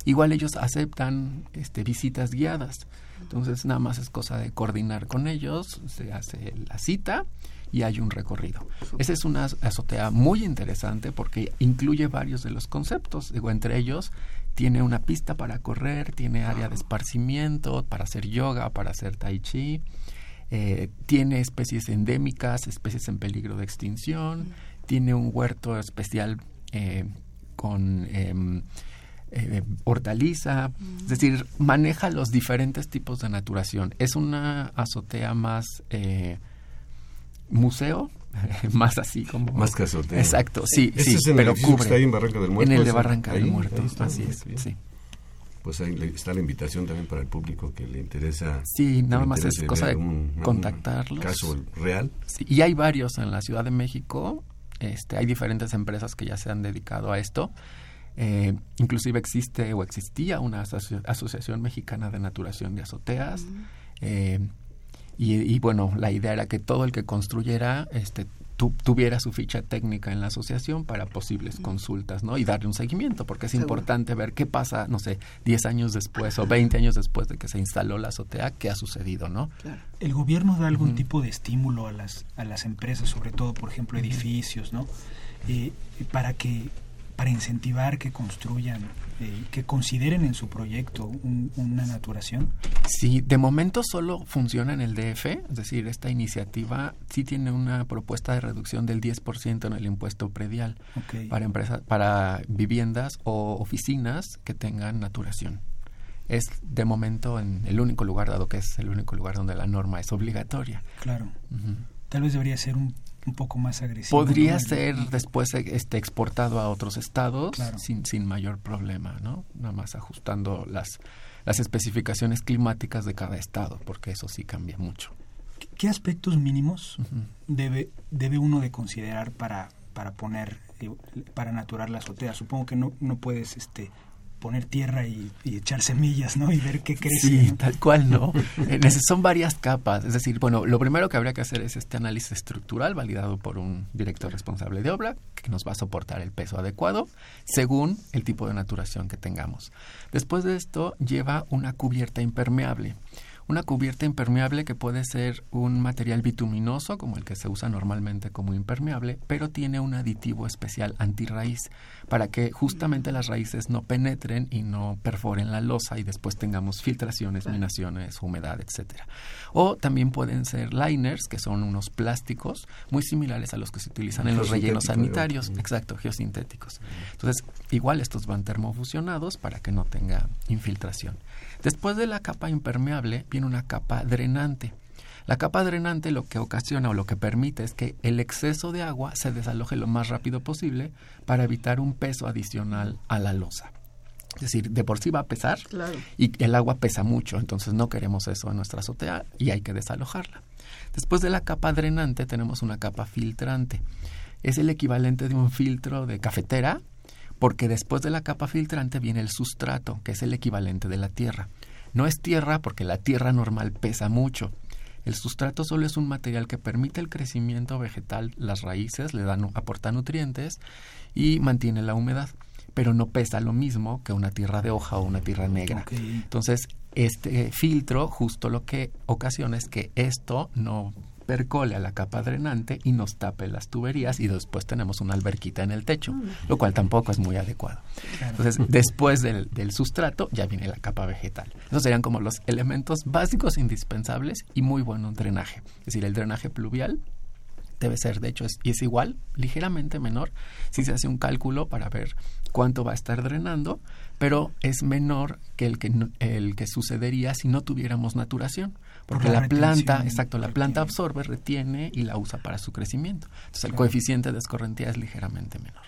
[0.05, 2.87] Igual ellos aceptan este, visitas guiadas.
[3.21, 7.25] Entonces nada más es cosa de coordinar con ellos, se hace la cita
[7.73, 8.67] y hay un recorrido.
[8.99, 13.33] Esa es una azotea muy interesante porque incluye varios de los conceptos.
[13.33, 14.13] Digo, entre ellos
[14.57, 19.39] tiene una pista para correr, tiene área de esparcimiento, para hacer yoga, para hacer tai
[19.39, 19.83] chi.
[20.51, 24.55] eh, tiene especies endémicas, especies en peligro de extinción,
[24.87, 26.41] tiene un huerto especial
[26.73, 27.05] eh,
[27.55, 28.63] con em,
[29.31, 30.71] eh, hortaliza,
[31.03, 33.95] es decir, maneja los diferentes tipos de naturación.
[33.99, 35.67] Es una azotea más
[37.51, 38.11] museo,
[38.73, 39.53] más así como...
[39.53, 40.19] Más azotea.
[40.19, 41.83] Exacto, sí, Este sí, es en el pero que cubre.
[41.83, 42.93] está ahí en Barranca del Muerto, En el de.
[42.93, 44.59] Barranca del Muerto, ahí está, así es, bien.
[44.59, 44.77] sí.
[45.63, 48.61] Pues ahí está la invitación también para el público que le interesa.
[48.65, 51.19] Sí, nada más es cosa de un- un contactarlos.
[51.19, 52.11] caso real.
[52.27, 54.45] Sí, y hay varios en la Ciudad de México.
[54.79, 57.51] Este, hay diferentes empresas que ya se han dedicado a esto.
[58.17, 63.45] Eh, inclusive existe o existía una asoci- asociación mexicana de naturación de azoteas.
[64.01, 64.39] Eh,
[65.19, 69.63] y, y, bueno, la idea era que todo el que construyera este, tuviera su ficha
[69.63, 72.39] técnica en la asociación para posibles consultas, ¿no?
[72.39, 76.39] Y darle un seguimiento, porque es importante ver qué pasa, no sé, 10 años después
[76.39, 79.51] o 20 años después de que se instaló la azotea, qué ha sucedido, ¿no?
[80.01, 83.71] ¿El gobierno da algún tipo de estímulo a las, a las empresas, sobre todo, por
[83.71, 84.87] ejemplo, edificios, ¿no?
[85.49, 85.73] Eh,
[86.11, 86.71] para que
[87.15, 88.81] para incentivar que construyan,
[89.19, 91.11] eh, que consideren en su proyecto
[91.57, 92.53] una naturación?
[92.87, 97.87] Sí, de momento solo funciona en el DF, es decir, esta iniciativa sí tiene una
[97.87, 100.77] propuesta de reducción del 10% en el impuesto predial
[101.31, 105.61] para empresas, para viviendas o oficinas que tengan naturación.
[106.29, 109.67] Es de momento en el único lugar, dado que es el único lugar donde la
[109.67, 110.83] norma es obligatoria.
[111.01, 111.29] Claro.
[112.09, 112.95] Tal vez debería ser un
[113.27, 114.19] un poco más agresivo.
[114.19, 119.45] Podría ser después este, exportado a otros estados sin, sin mayor problema, ¿no?
[119.55, 121.01] Nada más ajustando las,
[121.45, 125.13] las especificaciones climáticas de cada estado, porque eso sí cambia mucho.
[125.77, 126.99] ¿Qué aspectos mínimos
[127.47, 130.91] debe, debe uno de considerar para, para poner, eh,
[131.35, 132.33] para naturar la azotea?
[132.35, 133.91] Supongo que no, no puedes este,
[134.39, 136.53] poner tierra y, echar semillas, ¿no?
[136.53, 137.29] Y ver qué crece.
[137.29, 138.33] Sí, tal cual, ¿no?
[139.09, 140.05] son varias capas.
[140.05, 143.59] Es decir, bueno, lo primero que habría que hacer es este análisis estructural validado por
[143.59, 147.09] un director responsable de obra que nos va a soportar el peso adecuado
[147.45, 149.73] según el tipo de naturación que tengamos.
[150.13, 152.97] Después de esto lleva una cubierta impermeable
[153.49, 158.31] una cubierta impermeable que puede ser un material bituminoso, como el que se usa normalmente
[158.31, 161.71] como impermeable, pero tiene un aditivo especial antirraíz
[162.09, 166.83] para que justamente las raíces no penetren y no perforen la losa y después tengamos
[166.83, 169.07] filtraciones, minaciones, humedad, etcétera.
[169.53, 173.91] O también pueden ser liners, que son unos plásticos muy similares a los que se
[173.91, 176.81] utilizan en los rellenos sanitarios, exacto, geosintéticos.
[177.13, 181.17] Entonces, igual estos van termofusionados para que no tenga infiltración.
[181.63, 184.73] Después de la capa impermeable viene una capa drenante.
[185.27, 188.83] La capa drenante lo que ocasiona o lo que permite es que el exceso de
[188.83, 190.93] agua se desaloje lo más rápido posible
[191.25, 193.73] para evitar un peso adicional a la losa.
[194.37, 195.59] Es decir, de por sí va a pesar
[196.19, 199.73] y el agua pesa mucho, entonces no queremos eso en nuestra azotea y hay que
[199.73, 200.43] desalojarla.
[200.95, 203.81] Después de la capa drenante tenemos una capa filtrante.
[204.43, 206.83] Es el equivalente de un filtro de cafetera,
[207.39, 211.09] porque después de la capa filtrante viene el sustrato, que es el equivalente de la
[211.09, 211.49] tierra.
[211.93, 214.53] No es tierra porque la tierra normal pesa mucho.
[215.05, 219.51] El sustrato solo es un material que permite el crecimiento vegetal, las raíces le dan
[219.55, 220.59] aporta nutrientes
[221.15, 222.29] y mantiene la humedad,
[222.75, 225.85] pero no pesa lo mismo que una tierra de hoja o una tierra negra.
[225.93, 226.67] Entonces,
[226.97, 230.93] este filtro justo lo que ocasiona es que esto no
[231.27, 235.63] percole a la capa drenante y nos tape las tuberías y después tenemos una alberquita
[235.63, 236.49] en el techo, mm.
[236.49, 237.81] lo cual tampoco es muy adecuado.
[238.21, 241.53] Entonces, después del, del, sustrato ya viene la capa vegetal.
[241.69, 245.63] Esos serían como los elementos básicos indispensables y muy bueno drenaje.
[245.81, 247.01] Es decir, el drenaje pluvial
[247.81, 250.33] debe ser, de hecho, es, y es igual, ligeramente menor,
[250.71, 252.17] si se hace un cálculo para ver
[252.53, 253.81] cuánto va a estar drenando,
[254.19, 258.79] pero es menor que el que, el que sucedería si no tuviéramos naturación.
[259.07, 263.29] Porque la, planta, exacto, la planta absorbe, retiene y la usa para su crecimiento.
[263.47, 265.85] Entonces el coeficiente de escorrentía es ligeramente menor.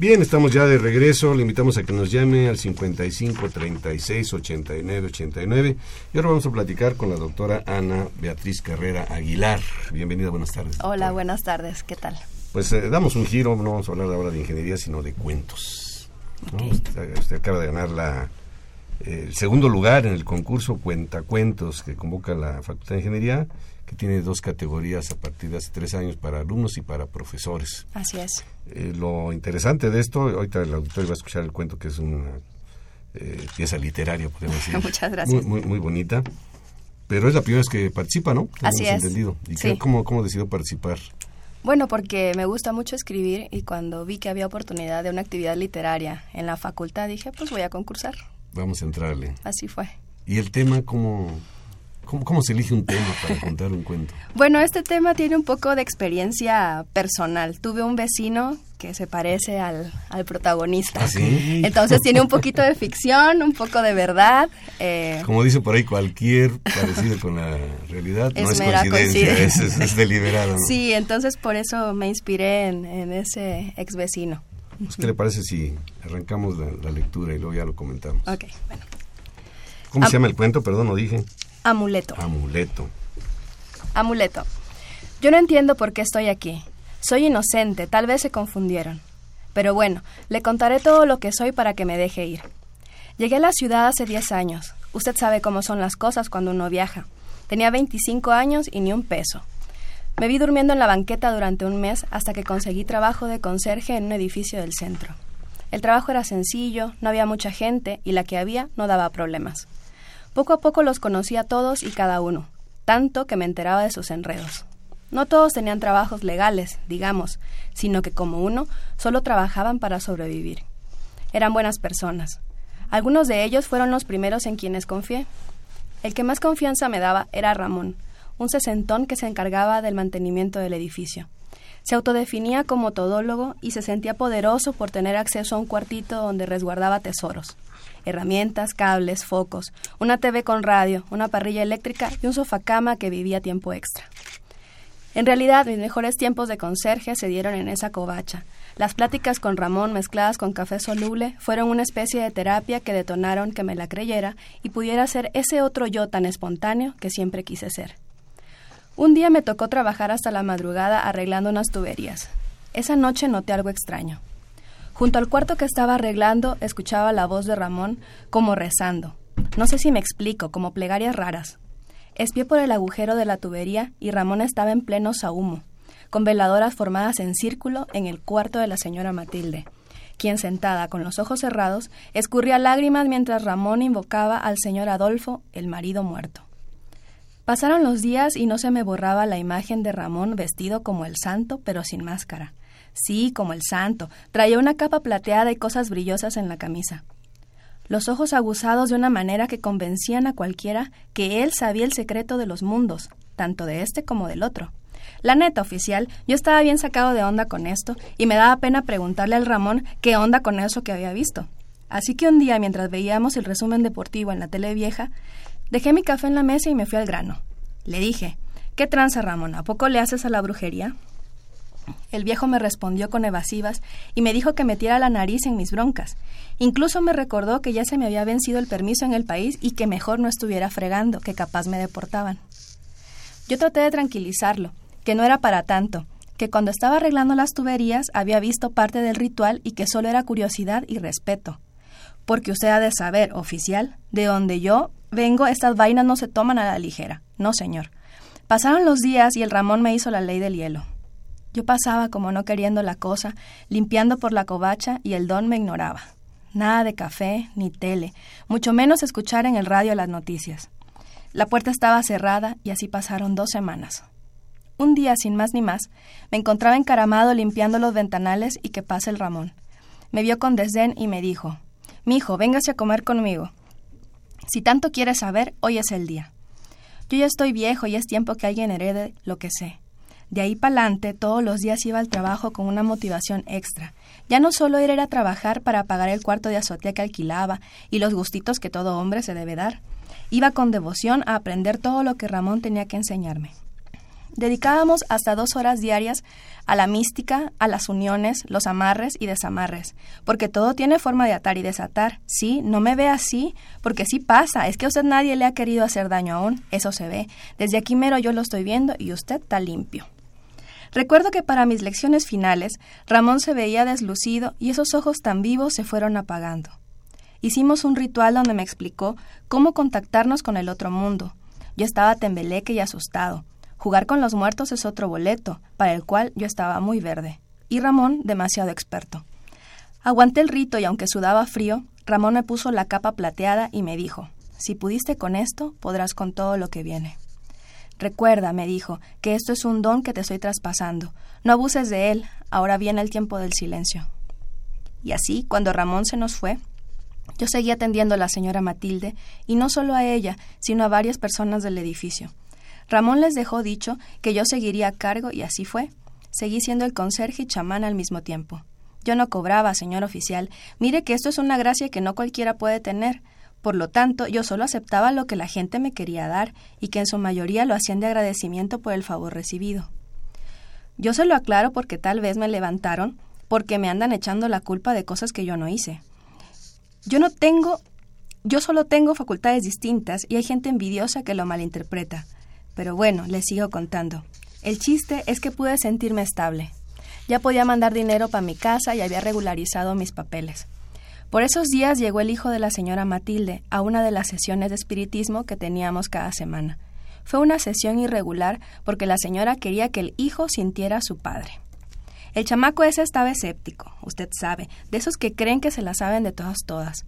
[0.00, 1.34] Bien, estamos ya de regreso.
[1.34, 5.76] Le invitamos a que nos llame al 55 36 89 89.
[6.14, 9.60] Y ahora vamos a platicar con la doctora Ana Beatriz Carrera Aguilar.
[9.92, 10.78] Bienvenida, buenas tardes.
[10.82, 11.82] Hola, buenas tardes.
[11.82, 12.18] ¿Qué tal?
[12.54, 16.08] Pues eh, damos un giro, no vamos a hablar ahora de ingeniería, sino de cuentos.
[16.50, 16.64] ¿no?
[16.64, 18.30] Usted, usted acaba de ganar la,
[19.00, 23.48] eh, el segundo lugar en el concurso Cuentacuentos que convoca la Facultad de Ingeniería,
[23.90, 27.86] que tiene dos categorías a partir de hace tres años para alumnos y para profesores.
[27.92, 28.44] Así es.
[28.70, 31.98] Eh, lo interesante de esto, ahorita el auditorio va a escuchar el cuento que es
[31.98, 32.30] una
[33.14, 34.78] eh, pieza literaria, podemos decir.
[34.80, 35.44] Muchas gracias.
[35.44, 36.22] Muy, muy, muy bonita.
[37.08, 38.48] Pero es la primera vez que participa, ¿no?
[38.62, 39.02] Así es.
[39.02, 39.34] entendido.
[39.48, 39.72] ¿Y Sí.
[39.72, 40.98] qué- cómo, cómo decidió participar?
[41.64, 45.56] Bueno, porque me gusta mucho escribir y cuando vi que había oportunidad de una actividad
[45.56, 48.14] literaria en la facultad dije, pues voy a concursar.
[48.54, 49.34] Vamos a entrarle.
[49.42, 49.88] Así fue.
[50.26, 51.28] ¿Y el tema cómo,
[52.04, 54.14] cómo, cómo se elige un tema para contar un cuento?
[54.34, 57.58] Bueno, este tema tiene un poco de experiencia personal.
[57.60, 61.00] Tuve un vecino que se parece al, al protagonista.
[61.04, 61.60] ¿Ah, sí?
[61.64, 64.48] Entonces tiene un poquito de ficción, un poco de verdad.
[64.78, 67.58] eh, Como dice por ahí, cualquier parecido con la
[67.90, 69.84] realidad no Es mera coincidencia, es, coincidencia.
[69.84, 70.52] es- es deliberado.
[70.52, 70.58] ¿no?
[70.66, 74.42] Sí, entonces por eso me inspiré en, en ese ex vecino.
[74.82, 78.22] Pues, ¿Qué le parece si arrancamos la, la lectura y luego ya lo comentamos?
[78.26, 78.82] Ok, bueno.
[79.90, 80.62] ¿Cómo se llama el cuento?
[80.62, 81.22] Perdón, no dije.
[81.62, 82.14] Amuleto.
[82.18, 82.88] Amuleto.
[83.94, 84.44] Amuleto.
[85.20, 86.64] Yo no entiendo por qué estoy aquí.
[87.00, 89.00] Soy inocente, tal vez se confundieron.
[89.52, 92.40] Pero bueno, le contaré todo lo que soy para que me deje ir.
[93.18, 94.74] Llegué a la ciudad hace 10 años.
[94.94, 97.04] Usted sabe cómo son las cosas cuando uno viaja.
[97.46, 99.42] Tenía 25 años y ni un peso.
[100.18, 103.96] Me vi durmiendo en la banqueta durante un mes hasta que conseguí trabajo de conserje
[103.96, 105.14] en un edificio del centro.
[105.70, 109.68] El trabajo era sencillo, no había mucha gente y la que había no daba problemas.
[110.34, 112.46] Poco a poco los conocí a todos y cada uno,
[112.84, 114.64] tanto que me enteraba de sus enredos.
[115.10, 117.40] No todos tenían trabajos legales, digamos,
[117.74, 120.62] sino que como uno, solo trabajaban para sobrevivir.
[121.32, 122.40] Eran buenas personas.
[122.90, 125.26] Algunos de ellos fueron los primeros en quienes confié.
[126.04, 127.96] El que más confianza me daba era Ramón,
[128.38, 131.28] un sesentón que se encargaba del mantenimiento del edificio.
[131.82, 136.46] Se autodefinía como todólogo y se sentía poderoso por tener acceso a un cuartito donde
[136.46, 137.56] resguardaba tesoros.
[138.04, 143.40] Herramientas, cables, focos, una TV con radio, una parrilla eléctrica y un sofacama que vivía
[143.40, 144.04] tiempo extra.
[145.14, 148.44] En realidad, mis mejores tiempos de conserje se dieron en esa covacha.
[148.76, 153.52] Las pláticas con Ramón mezcladas con café soluble fueron una especie de terapia que detonaron
[153.52, 157.70] que me la creyera y pudiera ser ese otro yo tan espontáneo que siempre quise
[157.70, 157.96] ser.
[158.96, 162.28] Un día me tocó trabajar hasta la madrugada arreglando unas tuberías.
[162.72, 164.20] Esa noche noté algo extraño.
[164.92, 167.98] Junto al cuarto que estaba arreglando, escuchaba la voz de Ramón
[168.30, 169.14] como rezando.
[169.56, 171.58] No sé si me explico, como plegarias raras.
[172.14, 175.62] Espié por el agujero de la tubería y Ramón estaba en pleno sahumo,
[176.10, 179.64] con veladoras formadas en círculo en el cuarto de la señora Matilde,
[180.18, 185.66] quien sentada con los ojos cerrados escurría lágrimas mientras Ramón invocaba al señor Adolfo, el
[185.66, 186.42] marido muerto.
[187.46, 191.16] Pasaron los días y no se me borraba la imagen de Ramón vestido como el
[191.16, 192.52] santo, pero sin máscara.
[192.92, 194.10] Sí, como el santo.
[194.32, 197.04] Traía una capa plateada y cosas brillosas en la camisa.
[197.88, 202.38] Los ojos aguzados de una manera que convencían a cualquiera que él sabía el secreto
[202.38, 204.70] de los mundos, tanto de este como del otro.
[205.22, 208.82] La neta oficial, yo estaba bien sacado de onda con esto y me daba pena
[208.82, 211.48] preguntarle al Ramón qué onda con eso que había visto.
[211.88, 215.10] Así que un día, mientras veíamos el resumen deportivo en la tele vieja,
[215.70, 217.42] dejé mi café en la mesa y me fui al grano.
[217.84, 218.38] Le dije,
[218.76, 219.54] ¿qué tranza, Ramón?
[219.56, 220.94] ¿A poco le haces a la brujería?
[222.12, 223.82] El viejo me respondió con evasivas
[224.14, 226.16] y me dijo que metiera la nariz en mis broncas.
[226.58, 229.72] Incluso me recordó que ya se me había vencido el permiso en el país y
[229.72, 232.38] que mejor no estuviera fregando, que capaz me deportaban.
[233.48, 234.72] Yo traté de tranquilizarlo,
[235.04, 236.06] que no era para tanto,
[236.36, 240.22] que cuando estaba arreglando las tuberías había visto parte del ritual y que solo era
[240.22, 241.60] curiosidad y respeto.
[242.24, 246.58] Porque usted ha de saber, oficial, de donde yo vengo estas vainas no se toman
[246.58, 247.22] a la ligera.
[247.38, 247.90] No, señor.
[248.46, 250.84] Pasaron los días y el Ramón me hizo la ley del hielo.
[251.52, 253.34] Yo pasaba como no queriendo la cosa,
[253.68, 256.02] limpiando por la covacha y el don me ignoraba.
[256.52, 258.12] Nada de café ni tele,
[258.48, 260.70] mucho menos escuchar en el radio las noticias.
[261.32, 264.04] La puerta estaba cerrada y así pasaron dos semanas.
[264.78, 265.90] Un día, sin más ni más,
[266.30, 269.52] me encontraba encaramado limpiando los ventanales y que pasa el Ramón.
[270.10, 271.58] Me vio con desdén y me dijo,
[272.04, 273.52] Mijo, véngase a comer conmigo.
[274.50, 276.32] Si tanto quieres saber, hoy es el día.
[277.08, 279.78] Yo ya estoy viejo y es tiempo que alguien herede lo que sé.
[280.30, 283.94] De ahí pa'lante, todos los días iba al trabajo con una motivación extra.
[284.28, 287.60] Ya no solo era ir a trabajar para pagar el cuarto de azotea que alquilaba
[287.90, 289.80] y los gustitos que todo hombre se debe dar.
[290.30, 293.50] Iba con devoción a aprender todo lo que Ramón tenía que enseñarme.
[294.36, 296.22] Dedicábamos hasta dos horas diarias
[296.64, 301.32] a la mística, a las uniones, los amarres y desamarres, porque todo tiene forma de
[301.32, 302.20] atar y desatar.
[302.26, 305.54] Sí, no me ve así, porque sí pasa, es que a usted nadie le ha
[305.54, 307.26] querido hacer daño aún, eso se ve.
[307.58, 310.06] Desde aquí mero yo lo estoy viendo y usted está limpio.
[310.92, 315.74] Recuerdo que para mis lecciones finales, Ramón se veía deslucido y esos ojos tan vivos
[315.74, 316.70] se fueron apagando.
[317.42, 319.16] Hicimos un ritual donde me explicó
[319.48, 321.34] cómo contactarnos con el otro mundo.
[321.76, 323.44] Yo estaba tembeleque y asustado.
[323.78, 327.40] Jugar con los muertos es otro boleto, para el cual yo estaba muy verde.
[327.68, 329.24] Y Ramón demasiado experto.
[330.02, 333.96] Aguanté el rito y aunque sudaba frío, Ramón me puso la capa plateada y me
[333.96, 334.28] dijo,
[334.58, 337.16] si pudiste con esto, podrás con todo lo que viene.
[338.00, 341.12] Recuerda, me dijo, que esto es un don que te estoy traspasando.
[341.44, 344.08] No abuses de él, ahora viene el tiempo del silencio.
[345.04, 346.58] Y así, cuando Ramón se nos fue,
[347.36, 349.14] yo seguí atendiendo a la señora Matilde,
[349.46, 352.32] y no solo a ella, sino a varias personas del edificio.
[352.88, 355.90] Ramón les dejó dicho que yo seguiría a cargo y así fue.
[356.30, 358.62] Seguí siendo el conserje y chamán al mismo tiempo.
[359.04, 360.48] Yo no cobraba, señor oficial.
[360.78, 363.22] Mire que esto es una gracia que no cualquiera puede tener.
[363.62, 367.00] Por lo tanto, yo solo aceptaba lo que la gente me quería dar y que
[367.00, 369.90] en su mayoría lo hacían de agradecimiento por el favor recibido.
[370.96, 374.94] Yo se lo aclaro porque tal vez me levantaron porque me andan echando la culpa
[374.94, 376.00] de cosas que yo no hice.
[377.04, 377.80] Yo no tengo,
[378.44, 382.26] yo solo tengo facultades distintas y hay gente envidiosa que lo malinterpreta.
[382.74, 384.24] Pero bueno, les sigo contando.
[384.62, 386.70] El chiste es que pude sentirme estable.
[387.28, 390.66] Ya podía mandar dinero para mi casa y había regularizado mis papeles.
[391.30, 394.70] Por esos días llegó el hijo de la señora Matilde a una de las sesiones
[394.70, 396.76] de espiritismo que teníamos cada semana.
[397.22, 401.60] Fue una sesión irregular porque la señora quería que el hijo sintiera a su padre.
[402.34, 406.24] El chamaco ese estaba escéptico, usted sabe, de esos que creen que se la saben
[406.24, 407.04] de todas todas.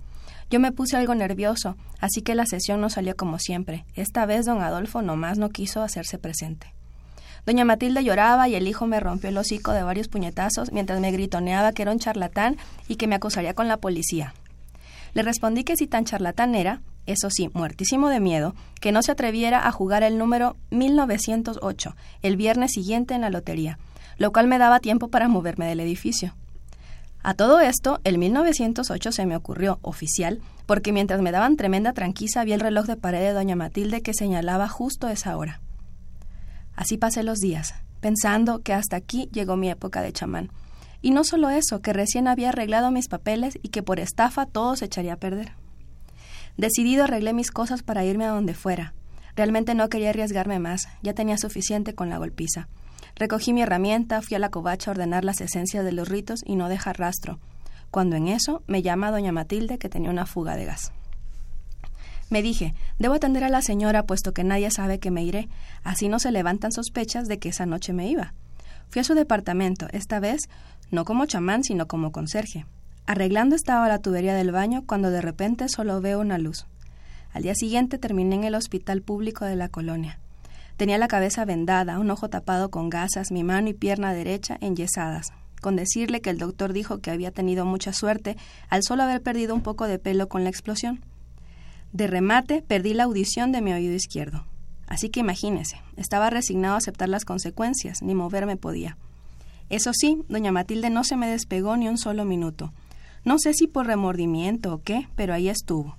[0.50, 3.84] Yo me puse algo nervioso, así que la sesión no salió como siempre.
[3.94, 6.72] Esta vez don Adolfo nomás no quiso hacerse presente.
[7.44, 11.10] Doña Matilde lloraba y el hijo me rompió el hocico de varios puñetazos mientras me
[11.10, 14.32] gritoneaba que era un charlatán y que me acusaría con la policía.
[15.14, 19.10] Le respondí que si tan charlatán era, eso sí, muertísimo de miedo, que no se
[19.10, 23.78] atreviera a jugar el número 1908 el viernes siguiente en la lotería,
[24.18, 26.34] lo cual me daba tiempo para moverme del edificio.
[27.24, 32.44] A todo esto, el 1908 se me ocurrió, oficial, porque mientras me daban tremenda tranquisa
[32.44, 35.60] vi el reloj de pared de doña Matilde que señalaba justo esa hora.
[36.74, 40.50] Así pasé los días, pensando que hasta aquí llegó mi época de chamán.
[41.00, 44.76] Y no solo eso, que recién había arreglado mis papeles y que por estafa todo
[44.76, 45.52] se echaría a perder.
[46.56, 48.94] Decidido arreglé mis cosas para irme a donde fuera.
[49.34, 52.68] Realmente no quería arriesgarme más, ya tenía suficiente con la golpiza.
[53.16, 56.56] Recogí mi herramienta, fui a la covacha a ordenar las esencias de los ritos y
[56.56, 57.38] no dejar rastro,
[57.90, 60.92] cuando en eso me llama doña Matilde que tenía una fuga de gas.
[62.32, 65.50] Me dije, debo atender a la señora puesto que nadie sabe que me iré,
[65.84, 68.32] así no se levantan sospechas de que esa noche me iba.
[68.88, 70.48] Fui a su departamento, esta vez
[70.90, 72.64] no como chamán, sino como conserje.
[73.04, 76.64] Arreglando estaba la tubería del baño cuando de repente solo veo una luz.
[77.34, 80.18] Al día siguiente terminé en el hospital público de la colonia.
[80.78, 85.34] Tenía la cabeza vendada, un ojo tapado con gasas, mi mano y pierna derecha enyesadas,
[85.60, 88.38] con decirle que el doctor dijo que había tenido mucha suerte
[88.70, 91.11] al solo haber perdido un poco de pelo con la explosión.
[91.92, 94.46] De remate, perdí la audición de mi oído izquierdo.
[94.86, 98.96] Así que imagínese, estaba resignado a aceptar las consecuencias, ni moverme podía.
[99.68, 102.72] Eso sí, doña Matilde no se me despegó ni un solo minuto.
[103.24, 105.96] No sé si por remordimiento o qué, pero ahí estuvo.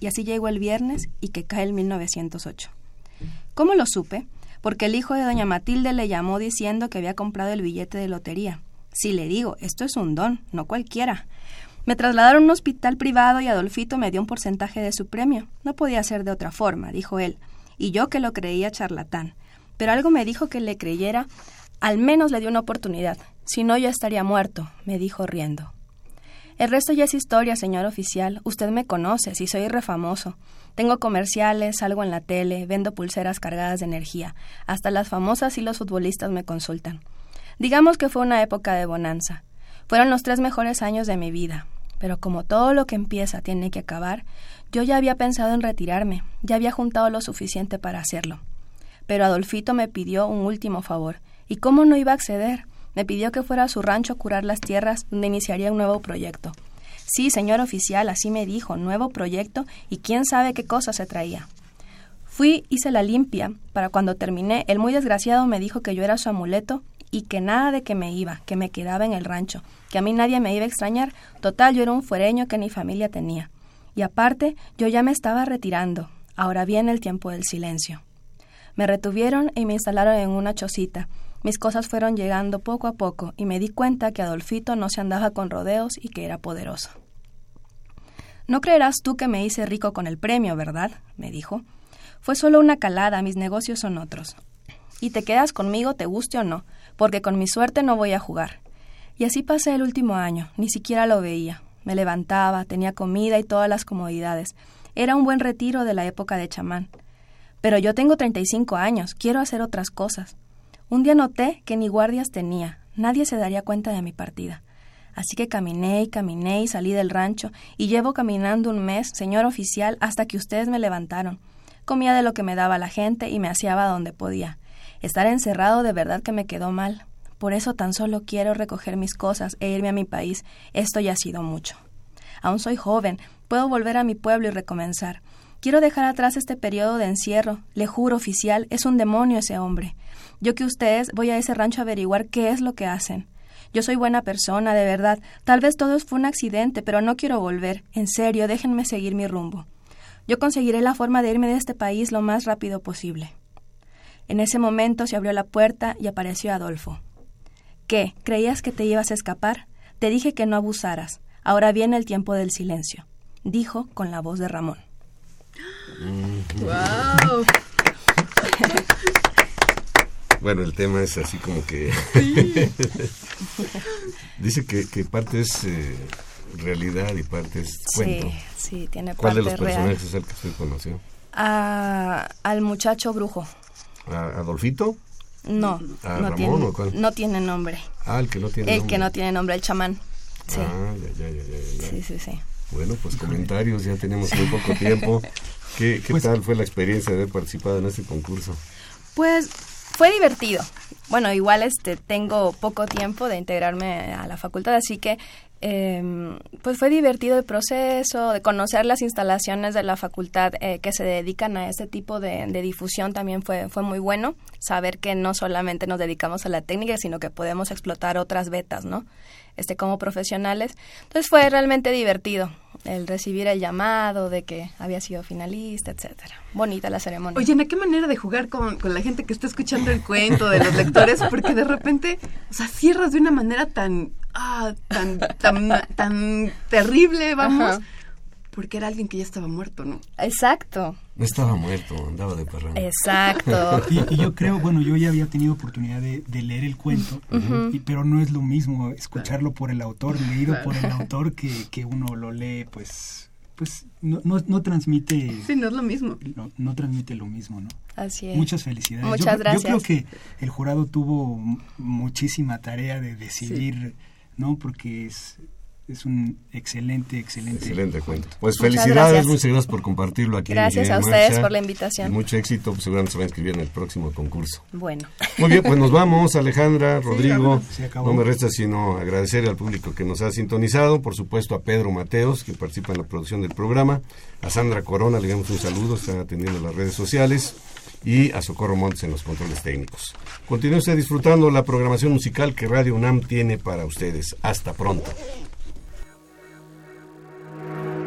[0.00, 2.70] Y así llegó el viernes y que cae el 1908.
[3.54, 4.26] ¿Cómo lo supe?
[4.60, 8.08] Porque el hijo de doña Matilde le llamó diciendo que había comprado el billete de
[8.08, 8.60] lotería.
[8.92, 11.26] Si le digo, esto es un don, no cualquiera.
[11.84, 15.48] Me trasladaron a un hospital privado y Adolfito me dio un porcentaje de su premio.
[15.64, 17.38] No podía ser de otra forma, dijo él,
[17.76, 19.34] y yo que lo creía charlatán.
[19.76, 21.26] Pero algo me dijo que le creyera,
[21.80, 23.18] al menos le dio una oportunidad.
[23.44, 25.72] Si no, ya estaría muerto, me dijo riendo.
[26.56, 28.40] El resto ya es historia, señor oficial.
[28.44, 30.36] Usted me conoce, si soy refamoso.
[30.76, 34.36] Tengo comerciales, salgo en la tele, vendo pulseras cargadas de energía.
[34.66, 37.00] Hasta las famosas y los futbolistas me consultan.
[37.58, 39.42] Digamos que fue una época de bonanza.
[39.88, 41.66] Fueron los tres mejores años de mi vida.
[42.02, 44.24] Pero como todo lo que empieza tiene que acabar,
[44.72, 48.40] yo ya había pensado en retirarme, ya había juntado lo suficiente para hacerlo.
[49.06, 52.64] Pero Adolfito me pidió un último favor, y cómo no iba a acceder,
[52.96, 56.00] me pidió que fuera a su rancho a curar las tierras donde iniciaría un nuevo
[56.00, 56.50] proyecto.
[57.06, 61.46] Sí, señor oficial, así me dijo, nuevo proyecto y quién sabe qué cosa se traía.
[62.24, 63.52] Fui, hice la limpia.
[63.72, 66.82] Para cuando terminé, el muy desgraciado me dijo que yo era su amuleto
[67.12, 70.02] y que nada de que me iba, que me quedaba en el rancho, que a
[70.02, 71.12] mí nadie me iba a extrañar.
[71.40, 73.50] Total, yo era un fuereño que ni familia tenía.
[73.94, 76.08] Y aparte, yo ya me estaba retirando.
[76.36, 78.02] Ahora viene el tiempo del silencio.
[78.76, 81.08] Me retuvieron y me instalaron en una chocita.
[81.42, 85.02] Mis cosas fueron llegando poco a poco y me di cuenta que Adolfito no se
[85.02, 86.88] andaba con rodeos y que era poderoso.
[88.48, 90.92] No creerás tú que me hice rico con el premio, ¿verdad?
[91.18, 91.60] me dijo.
[92.22, 94.34] Fue solo una calada, mis negocios son otros.
[95.00, 96.64] Y te quedas conmigo, te guste o no
[96.96, 98.60] porque con mi suerte no voy a jugar.
[99.18, 101.62] Y así pasé el último año, ni siquiera lo veía.
[101.84, 104.54] Me levantaba, tenía comida y todas las comodidades.
[104.94, 106.88] Era un buen retiro de la época de chamán.
[107.60, 110.36] Pero yo tengo 35 años, quiero hacer otras cosas.
[110.88, 114.62] Un día noté que ni guardias tenía, nadie se daría cuenta de mi partida.
[115.14, 119.44] Así que caminé y caminé y salí del rancho, y llevo caminando un mes, señor
[119.44, 121.38] oficial, hasta que ustedes me levantaron.
[121.84, 124.58] Comía de lo que me daba la gente y me hacía donde podía.
[125.02, 127.06] Estar encerrado de verdad que me quedó mal.
[127.38, 130.44] Por eso tan solo quiero recoger mis cosas e irme a mi país.
[130.72, 131.76] Esto ya ha sido mucho.
[132.40, 135.20] Aún soy joven, puedo volver a mi pueblo y recomenzar.
[135.60, 137.60] Quiero dejar atrás este periodo de encierro.
[137.74, 139.96] Le juro, oficial, es un demonio ese hombre.
[140.40, 143.28] Yo que ustedes voy a ese rancho a averiguar qué es lo que hacen.
[143.72, 145.20] Yo soy buena persona, de verdad.
[145.44, 147.84] Tal vez todo fue un accidente, pero no quiero volver.
[147.92, 149.66] En serio, déjenme seguir mi rumbo.
[150.28, 153.32] Yo conseguiré la forma de irme de este país lo más rápido posible.
[154.32, 157.02] En ese momento se abrió la puerta y apareció Adolfo.
[157.86, 158.14] ¿Qué?
[158.24, 159.66] ¿Creías que te ibas a escapar?
[159.98, 161.20] Te dije que no abusaras.
[161.44, 163.06] Ahora viene el tiempo del silencio,
[163.44, 164.78] dijo con la voz de Ramón.
[166.62, 167.44] ¡Wow!
[170.40, 171.92] Bueno, el tema es así como que...
[174.38, 175.94] Dice que, que, parte es eh,
[176.56, 178.30] realidad y parte es cuento.
[178.30, 180.98] Sí, sí, tiene ¿Cuál parte de los personajes es el que usted conoció?
[181.34, 183.46] Ah, al muchacho brujo.
[184.10, 184.96] ¿A Adolfito?
[185.44, 187.00] No, ¿A no, Ramón tiene, o cuál?
[187.00, 187.78] no tiene nombre.
[188.06, 188.94] Ah, el que no tiene El nombre.
[188.94, 189.98] que no tiene nombre, el chamán.
[190.48, 191.88] Sí, Ah, ya, ya, ya, ya, ya.
[191.90, 192.40] sí, sí, sí.
[192.70, 195.20] Bueno, pues comentarios, ya tenemos muy poco tiempo.
[195.76, 198.54] ¿Qué, qué Pues- tal fue la experiencia de haber participado en este concurso?
[199.14, 200.62] Pues fue divertido.
[201.08, 205.18] Bueno, igual este tengo poco tiempo de integrarme a la facultad, así que
[205.62, 210.92] eh, pues fue divertido el proceso, de conocer las instalaciones de la facultad eh, que
[210.92, 214.34] se dedican a este tipo de, de difusión también fue, fue muy bueno.
[214.58, 218.84] Saber que no solamente nos dedicamos a la técnica, sino que podemos explotar otras vetas,
[218.84, 219.06] ¿no?
[219.56, 220.72] Este, como profesionales.
[221.02, 222.50] Entonces fue realmente divertido
[222.84, 226.34] el recibir el llamado de que había sido finalista, etcétera.
[226.52, 227.38] Bonita la ceremonia.
[227.38, 230.48] Oye, ¿a qué manera de jugar con, con la gente que está escuchando el cuento
[230.48, 231.20] de los lectores?
[231.30, 232.18] Porque de repente,
[232.50, 237.80] o sea, cierras de una manera tan, ah, tan, tan, tan terrible, vamos, Ajá.
[238.50, 240.00] porque era alguien que ya estaba muerto, ¿no?
[240.18, 242.80] Exacto, No estaba muerto, andaba de parranda.
[242.80, 243.82] exacto.
[243.90, 247.20] Y, y yo creo, bueno, yo ya había tenido oportunidad de, de leer el cuento,
[247.72, 251.50] y- pero no es lo mismo escucharlo por el autor, leído por el autor, que,
[251.70, 256.16] que uno lo lee, pues, pues no, no, no transmite, Sí, no es lo mismo.
[256.34, 257.68] no, no transmite lo mismo, ¿no?
[257.94, 258.36] Así es.
[258.36, 259.06] Muchas felicidades.
[259.06, 259.62] Muchas yo, gracias.
[259.64, 260.06] Yo creo que
[260.40, 261.38] el jurado tuvo
[261.76, 263.94] muchísima tarea de decidir,
[264.38, 264.56] ¿no?
[264.56, 265.38] Porque es,
[265.88, 267.58] es un excelente, excelente.
[267.64, 268.28] Excelente cuento.
[268.40, 269.26] Pues Muchas felicidades, gracias.
[269.26, 270.52] muchas gracias por compartirlo aquí.
[270.52, 271.42] en Gracias a ustedes Marcha.
[271.42, 272.08] por la invitación.
[272.08, 274.62] Y mucho éxito, pues seguramente se va a inscribir en el próximo concurso.
[274.72, 275.08] Bueno,
[275.38, 277.60] Muy bien, pues nos vamos, Alejandra, Rodrigo.
[277.70, 278.08] Se acabó.
[278.08, 281.90] No me resta sino agradecer al público que nos ha sintonizado, por supuesto a Pedro
[281.90, 284.00] Mateos, que participa en la producción del programa,
[284.40, 287.54] a Sandra Corona, le damos un saludo, está atendiendo las redes sociales,
[288.04, 290.14] y a Socorro Montes en los controles técnicos.
[290.48, 294.34] Continúe usted disfrutando la programación musical que Radio UNAM tiene para ustedes.
[294.42, 295.10] Hasta pronto.